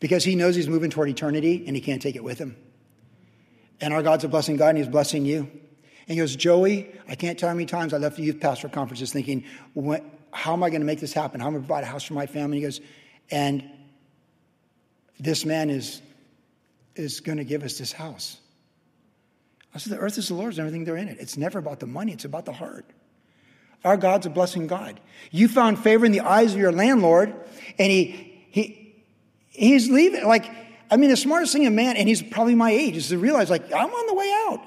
because 0.00 0.24
he 0.24 0.34
knows 0.34 0.56
he's 0.56 0.68
moving 0.68 0.90
toward 0.90 1.08
eternity 1.08 1.64
and 1.66 1.76
he 1.76 1.82
can't 1.82 2.00
take 2.00 2.16
it 2.16 2.24
with 2.24 2.38
him. 2.38 2.56
And 3.80 3.92
our 3.92 4.02
God's 4.02 4.24
a 4.24 4.28
blessing 4.28 4.56
God 4.56 4.70
and 4.70 4.78
he's 4.78 4.88
blessing 4.88 5.26
you. 5.26 5.40
And 5.40 6.14
he 6.14 6.16
goes, 6.16 6.34
Joey, 6.36 6.94
I 7.08 7.16
can't 7.16 7.38
tell 7.38 7.48
how 7.48 7.54
many 7.54 7.66
times 7.66 7.92
I 7.92 7.98
left 7.98 8.16
the 8.16 8.22
youth 8.22 8.40
pastor 8.40 8.68
conferences 8.68 9.12
thinking, 9.12 9.44
how 10.30 10.52
am 10.52 10.62
I 10.62 10.70
going 10.70 10.80
to 10.80 10.86
make 10.86 11.00
this 11.00 11.12
happen? 11.12 11.40
How 11.40 11.48
am 11.48 11.50
I 11.50 11.52
going 11.54 11.62
to 11.62 11.66
provide 11.66 11.84
a 11.84 11.88
house 11.88 12.04
for 12.04 12.14
my 12.14 12.26
family? 12.26 12.58
He 12.58 12.62
goes, 12.62 12.80
and 13.30 13.68
this 15.18 15.44
man 15.44 15.68
is, 15.68 16.00
is 16.94 17.20
going 17.20 17.38
to 17.38 17.44
give 17.44 17.62
us 17.62 17.76
this 17.76 17.92
house. 17.92 18.38
I 19.74 19.78
said, 19.78 19.92
the 19.92 19.98
earth 19.98 20.16
is 20.16 20.28
the 20.28 20.34
Lord's 20.34 20.58
and 20.58 20.66
everything 20.66 20.84
there 20.84 20.96
in 20.96 21.08
it. 21.08 21.18
It's 21.20 21.36
never 21.36 21.58
about 21.58 21.80
the 21.80 21.86
money, 21.86 22.12
it's 22.12 22.24
about 22.24 22.46
the 22.46 22.52
heart. 22.52 22.86
Our 23.86 23.96
God's 23.96 24.26
a 24.26 24.30
blessing 24.30 24.66
God. 24.66 24.98
You 25.30 25.46
found 25.46 25.78
favor 25.78 26.04
in 26.04 26.10
the 26.10 26.20
eyes 26.20 26.52
of 26.52 26.58
your 26.58 26.72
landlord, 26.72 27.32
and 27.78 27.92
he, 27.92 28.44
he, 28.50 29.04
he's 29.48 29.88
leaving. 29.88 30.26
Like, 30.26 30.50
I 30.90 30.96
mean, 30.96 31.08
the 31.08 31.16
smartest 31.16 31.52
thing 31.52 31.68
a 31.68 31.70
man, 31.70 31.96
and 31.96 32.08
he's 32.08 32.20
probably 32.20 32.56
my 32.56 32.72
age, 32.72 32.96
is 32.96 33.10
to 33.10 33.18
realize, 33.18 33.48
like, 33.48 33.72
I'm 33.72 33.90
on 33.90 34.06
the 34.08 34.14
way 34.14 34.46
out. 34.48 34.60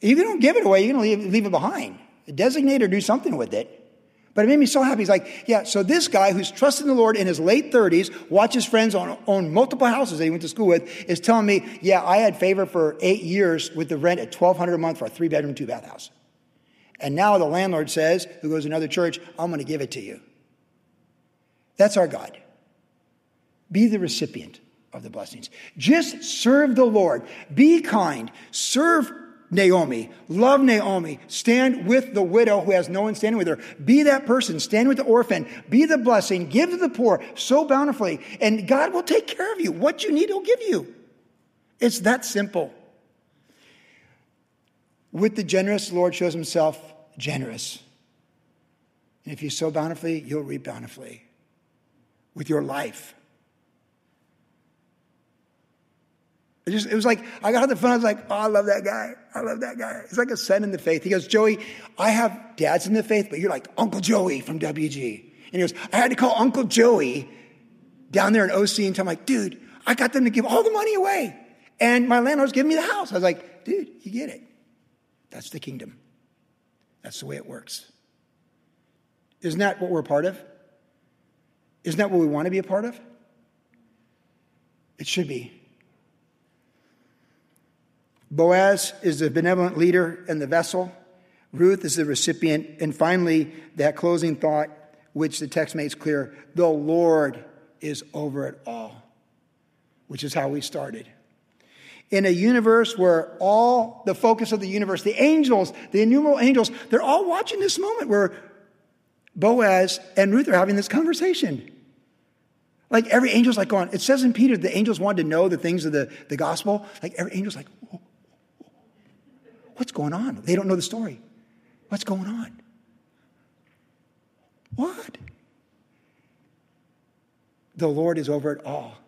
If 0.00 0.18
you 0.18 0.24
don't 0.24 0.40
give 0.40 0.56
it 0.56 0.66
away, 0.66 0.84
you're 0.84 0.94
to 0.94 1.00
leave, 1.00 1.24
leave 1.24 1.46
it 1.46 1.50
behind. 1.50 2.00
Designate 2.34 2.82
or 2.82 2.88
do 2.88 3.00
something 3.00 3.36
with 3.36 3.54
it. 3.54 3.76
But 4.34 4.44
it 4.44 4.48
made 4.48 4.58
me 4.58 4.66
so 4.66 4.82
happy. 4.82 5.02
He's 5.02 5.08
like, 5.08 5.44
yeah, 5.46 5.62
so 5.62 5.84
this 5.84 6.08
guy 6.08 6.32
who's 6.32 6.50
trusting 6.50 6.86
the 6.86 6.94
Lord 6.94 7.16
in 7.16 7.28
his 7.28 7.38
late 7.38 7.72
30s, 7.72 8.28
watches 8.28 8.64
friends 8.64 8.96
own, 8.96 9.16
own 9.28 9.52
multiple 9.52 9.86
houses 9.86 10.18
that 10.18 10.24
he 10.24 10.30
went 10.30 10.42
to 10.42 10.48
school 10.48 10.66
with, 10.66 10.88
is 11.08 11.20
telling 11.20 11.46
me, 11.46 11.78
yeah, 11.80 12.02
I 12.04 12.16
had 12.16 12.36
favor 12.36 12.66
for 12.66 12.96
eight 13.00 13.22
years 13.22 13.70
with 13.70 13.88
the 13.88 13.98
rent 13.98 14.18
at 14.18 14.34
1200 14.34 14.74
a 14.74 14.78
month 14.78 14.98
for 14.98 15.04
a 15.04 15.08
three 15.08 15.28
bedroom, 15.28 15.54
two 15.54 15.66
bath 15.66 15.84
house. 15.84 16.10
And 17.00 17.14
now 17.14 17.38
the 17.38 17.44
landlord 17.44 17.90
says, 17.90 18.26
who 18.42 18.50
goes 18.50 18.64
to 18.64 18.68
another 18.68 18.88
church, 18.88 19.20
I'm 19.38 19.50
going 19.50 19.58
to 19.58 19.64
give 19.64 19.80
it 19.80 19.92
to 19.92 20.00
you. 20.00 20.20
That's 21.76 21.96
our 21.96 22.08
God. 22.08 22.38
Be 23.72 23.86
the 23.86 23.98
recipient 23.98 24.60
of 24.92 25.02
the 25.02 25.10
blessings. 25.10 25.48
Just 25.76 26.22
serve 26.24 26.74
the 26.74 26.84
Lord. 26.84 27.26
Be 27.54 27.80
kind. 27.80 28.30
Serve 28.50 29.10
Naomi. 29.50 30.10
Love 30.28 30.60
Naomi. 30.60 31.20
Stand 31.26 31.86
with 31.86 32.14
the 32.14 32.22
widow 32.22 32.60
who 32.60 32.72
has 32.72 32.88
no 32.88 33.02
one 33.02 33.14
standing 33.14 33.38
with 33.38 33.46
her. 33.46 33.58
Be 33.84 34.04
that 34.04 34.26
person. 34.26 34.60
Stand 34.60 34.88
with 34.88 34.96
the 34.98 35.04
orphan. 35.04 35.48
Be 35.68 35.84
the 35.84 35.98
blessing. 35.98 36.48
Give 36.48 36.70
to 36.70 36.76
the 36.76 36.88
poor 36.88 37.22
so 37.34 37.64
bountifully. 37.64 38.20
And 38.40 38.66
God 38.68 38.92
will 38.92 39.02
take 39.02 39.26
care 39.26 39.52
of 39.52 39.60
you. 39.60 39.72
What 39.72 40.04
you 40.04 40.12
need, 40.12 40.28
He'll 40.28 40.40
give 40.40 40.62
you. 40.62 40.94
It's 41.78 42.00
that 42.00 42.24
simple. 42.24 42.74
With 45.12 45.36
the 45.36 45.44
generous, 45.44 45.88
the 45.88 45.96
Lord 45.96 46.14
shows 46.14 46.32
Himself 46.32 46.80
generous. 47.18 47.82
And 49.24 49.32
if 49.32 49.42
you 49.42 49.50
sow 49.50 49.70
bountifully, 49.70 50.20
you'll 50.20 50.42
reap 50.42 50.64
bountifully 50.64 51.22
with 52.34 52.48
your 52.48 52.62
life. 52.62 53.14
It, 56.66 56.72
just, 56.72 56.86
it 56.86 56.94
was 56.94 57.04
like, 57.04 57.24
I 57.42 57.52
got 57.52 57.64
on 57.64 57.68
the 57.68 57.76
phone, 57.76 57.90
I 57.90 57.94
was 57.96 58.04
like, 58.04 58.26
oh, 58.30 58.34
I 58.34 58.46
love 58.46 58.66
that 58.66 58.84
guy. 58.84 59.14
I 59.34 59.40
love 59.40 59.60
that 59.60 59.78
guy. 59.78 60.02
He's 60.08 60.18
like 60.18 60.30
a 60.30 60.36
son 60.36 60.62
in 60.62 60.70
the 60.70 60.78
faith. 60.78 61.02
He 61.02 61.10
goes, 61.10 61.26
Joey, 61.26 61.58
I 61.98 62.10
have 62.10 62.38
dads 62.56 62.86
in 62.86 62.94
the 62.94 63.02
faith, 63.02 63.28
but 63.30 63.40
you're 63.40 63.50
like 63.50 63.68
Uncle 63.76 64.00
Joey 64.00 64.40
from 64.40 64.58
WG. 64.58 65.20
And 65.52 65.52
he 65.52 65.58
goes, 65.58 65.74
I 65.92 65.96
had 65.96 66.10
to 66.10 66.16
call 66.16 66.34
Uncle 66.36 66.64
Joey 66.64 67.28
down 68.10 68.32
there 68.32 68.44
in 68.44 68.50
OC 68.50 68.80
and 68.80 68.94
tell 68.94 69.02
him, 69.02 69.06
like, 69.06 69.26
dude, 69.26 69.60
I 69.86 69.94
got 69.94 70.12
them 70.12 70.24
to 70.24 70.30
give 70.30 70.44
all 70.46 70.62
the 70.62 70.70
money 70.70 70.94
away. 70.94 71.36
And 71.80 72.08
my 72.08 72.20
landlord's 72.20 72.52
giving 72.52 72.68
me 72.68 72.74
the 72.76 72.82
house. 72.82 73.10
I 73.10 73.14
was 73.14 73.22
like, 73.24 73.64
dude, 73.64 73.88
you 74.02 74.12
get 74.12 74.28
it. 74.28 74.42
That's 75.30 75.50
the 75.50 75.60
kingdom. 75.60 75.98
That's 77.02 77.20
the 77.20 77.26
way 77.26 77.36
it 77.36 77.46
works. 77.46 77.90
Isn't 79.42 79.60
that 79.60 79.80
what 79.80 79.90
we're 79.90 80.00
a 80.00 80.04
part 80.04 80.24
of? 80.24 80.38
Isn't 81.84 81.98
that 81.98 82.10
what 82.10 82.20
we 82.20 82.26
want 82.26 82.46
to 82.46 82.50
be 82.50 82.58
a 82.58 82.62
part 82.62 82.84
of? 82.84 83.00
It 84.98 85.06
should 85.06 85.28
be. 85.28 85.52
Boaz 88.30 88.92
is 89.02 89.20
the 89.20 89.30
benevolent 89.30 89.78
leader 89.78 90.24
and 90.28 90.40
the 90.40 90.46
vessel. 90.46 90.92
Ruth 91.52 91.84
is 91.84 91.96
the 91.96 92.04
recipient. 92.04 92.80
And 92.80 92.94
finally, 92.94 93.52
that 93.76 93.96
closing 93.96 94.36
thought, 94.36 94.68
which 95.14 95.40
the 95.40 95.48
text 95.48 95.74
makes 95.74 95.94
clear 95.94 96.36
the 96.54 96.68
Lord 96.68 97.44
is 97.80 98.04
over 98.12 98.46
it 98.46 98.60
all, 98.66 99.02
which 100.06 100.22
is 100.22 100.34
how 100.34 100.48
we 100.48 100.60
started. 100.60 101.08
In 102.10 102.26
a 102.26 102.30
universe 102.30 102.98
where 102.98 103.36
all 103.38 104.02
the 104.04 104.14
focus 104.14 104.50
of 104.50 104.60
the 104.60 104.68
universe, 104.68 105.02
the 105.02 105.20
angels, 105.22 105.72
the 105.92 106.02
innumerable 106.02 106.40
angels, 106.40 106.70
they're 106.88 107.02
all 107.02 107.28
watching 107.28 107.60
this 107.60 107.78
moment 107.78 108.08
where 108.08 108.32
Boaz 109.36 110.00
and 110.16 110.34
Ruth 110.34 110.48
are 110.48 110.54
having 110.54 110.74
this 110.74 110.88
conversation. 110.88 111.70
Like 112.90 113.06
every 113.06 113.30
angel's 113.30 113.56
like 113.56 113.68
going, 113.68 113.90
it 113.92 114.00
says 114.00 114.24
in 114.24 114.32
Peter, 114.32 114.56
the 114.56 114.76
angels 114.76 114.98
wanted 114.98 115.22
to 115.22 115.28
know 115.28 115.48
the 115.48 115.56
things 115.56 115.84
of 115.84 115.92
the, 115.92 116.12
the 116.28 116.36
gospel. 116.36 116.84
Like 117.00 117.14
every 117.16 117.32
angel's 117.32 117.54
like, 117.54 117.66
What's 119.80 119.92
going 119.92 120.12
on? 120.12 120.42
They 120.42 120.56
don't 120.56 120.68
know 120.68 120.76
the 120.76 120.82
story. 120.82 121.22
What's 121.88 122.04
going 122.04 122.26
on? 122.26 122.60
What? 124.74 125.16
The 127.76 127.88
Lord 127.88 128.18
is 128.18 128.28
over 128.28 128.52
it 128.52 128.62
all. 128.66 128.98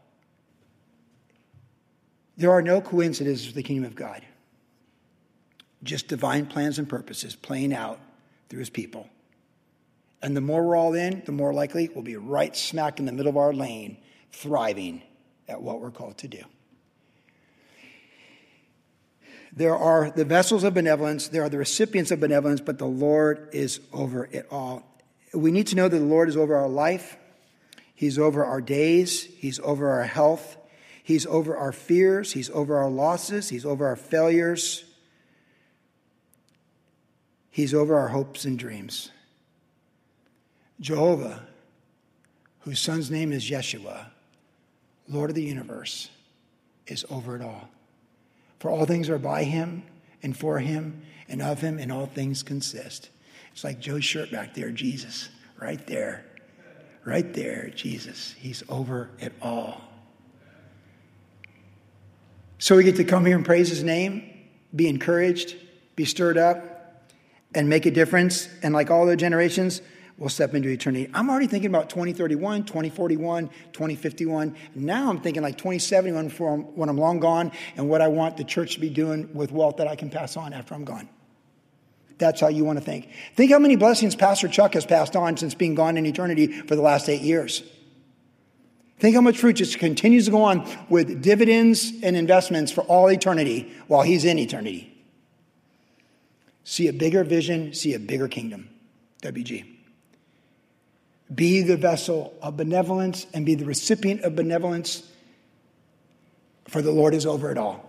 There 2.37 2.51
are 2.51 2.63
no 2.63 2.81
coincidences 2.81 3.47
with 3.47 3.55
the 3.55 3.63
kingdom 3.63 3.85
of 3.85 3.95
God, 3.95 4.23
just 5.83 6.09
divine 6.09 6.47
plans 6.47 6.79
and 6.79 6.89
purposes 6.89 7.37
playing 7.37 7.75
out 7.75 8.01
through 8.49 8.61
his 8.61 8.71
people. 8.71 9.09
And 10.23 10.37
the 10.37 10.41
more 10.41 10.63
we're 10.63 10.77
all 10.77 10.95
in, 10.95 11.23
the 11.27 11.33
more 11.33 11.53
likely 11.53 11.91
we'll 11.93 12.05
be 12.05 12.17
right 12.17 12.57
smack 12.57 12.99
in 12.99 13.07
the 13.07 13.13
middle 13.13 13.31
of 13.31 13.37
our 13.37 13.53
lane, 13.53 13.99
thriving 14.31 15.03
at 15.49 15.61
what 15.61 15.81
we're 15.81 15.91
called 15.91 16.19
to 16.19 16.29
do. 16.29 16.43
There 19.55 19.77
are 19.77 20.11
the 20.11 20.25
vessels 20.25 20.65
of 20.65 20.73
benevolence, 20.73 21.29
there 21.29 21.43
are 21.43 21.49
the 21.49 21.59
recipients 21.59 22.11
of 22.11 22.21
benevolence, 22.21 22.61
but 22.61 22.79
the 22.79 22.87
Lord 22.87 23.49
is 23.53 23.81
over 23.93 24.29
it 24.33 24.47
all. 24.51 24.83
We 25.35 25.51
need 25.51 25.67
to 25.69 25.77
know 25.77 25.89
that 25.89 25.99
the 25.99 26.05
Lord 26.05 26.29
is 26.29 26.37
over 26.37 26.57
our 26.57 26.69
life, 26.69 27.17
He's 27.95 28.19
over 28.19 28.45
our 28.45 28.61
days, 28.63 29.23
He's 29.23 29.61
over 29.61 29.91
our 29.91 30.05
health, 30.05 30.57
He's 31.03 31.27
over 31.27 31.57
our 31.57 31.73
fears, 31.73 32.33
He's 32.33 32.51
over 32.51 32.77
our 32.77 32.91
losses, 32.91 33.49
He's 33.49 33.65
over 33.65 33.87
our 33.87 33.97
failures, 33.97 34.85
He's 37.51 37.75
over 37.75 37.99
our 37.99 38.09
hopes 38.09 38.45
and 38.45 38.59
dreams. 38.59 39.11
Jehovah, 40.81 41.43
whose 42.61 42.81
son's 42.81 43.11
name 43.11 43.33
is 43.33 43.49
Yeshua, 43.49 44.07
Lord 45.09 45.31
of 45.31 45.37
the 45.37 45.43
universe, 45.43 46.09
is 46.87 47.05
over 47.11 47.37
it 47.37 47.43
all. 47.43 47.69
For 48.59 48.71
all 48.71 48.87
things 48.87 49.09
are 49.09 49.19
by 49.19 49.45
him 49.45 49.83
and 50.23 50.37
for 50.37 50.61
him 50.61 51.03
and 51.29 51.43
of 51.43 51.61
him, 51.61 51.79
and 51.79 51.91
all 51.91 52.07
things 52.07 52.43
consist. 52.43 53.09
It's 53.53 53.65
like 53.65 53.81
Joe's 53.81 54.05
shirt 54.05 54.31
back 54.31 54.55
there, 54.55 54.71
Jesus, 54.71 55.31
right 55.61 55.85
there. 55.87 56.25
Right 57.05 57.33
there, 57.33 57.71
Jesus. 57.75 58.35
He's 58.39 58.63
over 58.69 59.11
it 59.19 59.33
all. 59.41 59.81
So 62.63 62.77
we 62.77 62.85
get 62.85 62.95
to 62.95 63.05
come 63.05 63.27
here 63.27 63.35
and 63.35 63.45
praise 63.45 63.69
his 63.69 63.83
name, 63.83 64.23
be 64.73 64.87
encouraged, 64.87 65.57
be 65.97 66.05
stirred 66.05 66.39
up, 66.39 67.03
and 67.57 67.69
make 67.69 67.87
a 67.87 67.91
difference. 67.91 68.49
And 68.63 68.73
like 68.73 68.89
all 68.89 69.05
the 69.05 69.17
generations, 69.17 69.83
we'll 70.17 70.29
step 70.29 70.55
into 70.55 70.69
eternity. 70.69 71.11
I'm 71.13 71.29
already 71.29 71.49
thinking 71.49 71.71
about 71.71 71.91
2031, 71.91 72.63
2041, 72.63 73.49
2051. 73.73 74.57
Now 74.77 75.11
I'm 75.11 75.21
thinking 75.21 75.43
like 75.43 75.59
2071 75.59 76.29
for 76.29 76.57
when 76.57 76.89
I'm 76.89 76.99
long 76.99 77.19
gone 77.19 77.51
and 77.77 77.89
what 77.89 78.01
I 78.01 78.07
want 78.07 78.37
the 78.37 78.45
church 78.45 78.75
to 78.75 78.81
be 78.81 78.91
doing 78.91 79.35
with 79.35 79.51
wealth 79.51 79.79
that 79.79 79.89
I 79.89 79.97
can 79.97 80.09
pass 80.09 80.37
on 80.37 80.53
after 80.53 80.75
I'm 80.75 80.85
gone. 80.85 81.09
That's 82.19 82.41
how 82.41 82.47
you 82.47 82.65
want 82.65 82.79
to 82.79 82.85
think. 82.85 83.09
Think 83.35 83.51
how 83.51 83.59
many 83.59 83.75
blessings 83.75 84.15
Pastor 84.15 84.47
Chuck 84.47 84.75
has 84.75 84.87
passed 84.87 85.17
on 85.17 85.37
since 85.37 85.57
being 85.57 85.75
gone 85.75 85.97
in 85.97 86.07
eternity 86.07 86.47
for 86.47 86.77
the 86.77 86.83
last 86.83 87.09
eight 87.09 87.23
years. 87.23 87.65
Think 89.03 89.17
how 89.17 89.21
much 89.21 89.39
fruit 89.39 89.55
just 89.55 89.81
continues 89.81 90.27
to 90.27 90.31
go 90.31 90.45
on 90.45 90.65
with 90.89 91.23
dividends 91.23 91.93
and 92.05 92.15
investments 92.15 92.71
for 92.71 92.83
all 92.83 93.11
eternity 93.11 93.73
while 93.89 94.03
he's 94.03 94.25
in 94.25 94.39
eternity. 94.39 94.97
See 96.63 96.87
a 96.87 96.93
bigger 96.93 97.25
vision, 97.25 97.75
see 97.75 97.95
a 97.95 97.99
bigger 97.99 98.29
kingdom. 98.29 98.69
WG. 99.21 99.67
Be 101.35 101.63
the 101.63 101.77
vessel 101.77 102.33
of 102.41 102.57
benevolence 102.57 103.27
and 103.35 103.45
be 103.45 103.57
the 103.57 103.65
recipient 103.65 104.21
of 104.21 104.37
benevolence, 104.37 105.03
for 106.69 106.81
the 106.81 106.93
Lord 106.93 107.13
is 107.13 107.27
over 107.27 107.51
it 107.51 107.59
all. 107.59 107.85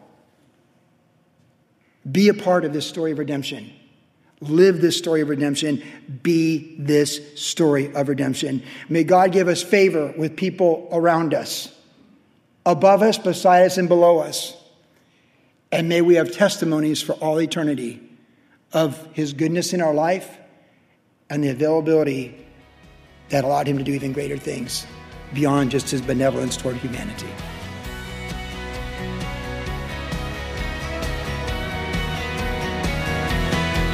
Be 2.11 2.29
a 2.29 2.33
part 2.33 2.65
of 2.65 2.73
this 2.73 2.87
story 2.87 3.11
of 3.11 3.19
redemption. 3.19 3.71
Live 4.49 4.81
this 4.81 4.97
story 4.97 5.21
of 5.21 5.29
redemption. 5.29 5.83
Be 6.21 6.75
this 6.77 7.19
story 7.39 7.93
of 7.93 8.09
redemption. 8.09 8.63
May 8.89 9.03
God 9.03 9.31
give 9.31 9.47
us 9.47 9.61
favor 9.61 10.13
with 10.17 10.35
people 10.35 10.87
around 10.91 11.33
us, 11.33 11.73
above 12.65 13.01
us, 13.01 13.17
beside 13.17 13.65
us, 13.65 13.77
and 13.77 13.87
below 13.87 14.19
us. 14.19 14.55
And 15.71 15.89
may 15.89 16.01
we 16.01 16.15
have 16.15 16.31
testimonies 16.31 17.01
for 17.01 17.13
all 17.13 17.41
eternity 17.41 18.01
of 18.73 19.07
his 19.13 19.33
goodness 19.33 19.73
in 19.73 19.81
our 19.81 19.93
life 19.93 20.37
and 21.29 21.43
the 21.43 21.49
availability 21.49 22.35
that 23.29 23.43
allowed 23.43 23.67
him 23.67 23.77
to 23.77 23.83
do 23.83 23.93
even 23.93 24.13
greater 24.13 24.37
things 24.37 24.85
beyond 25.33 25.71
just 25.71 25.89
his 25.89 26.01
benevolence 26.01 26.57
toward 26.57 26.75
humanity. 26.77 27.27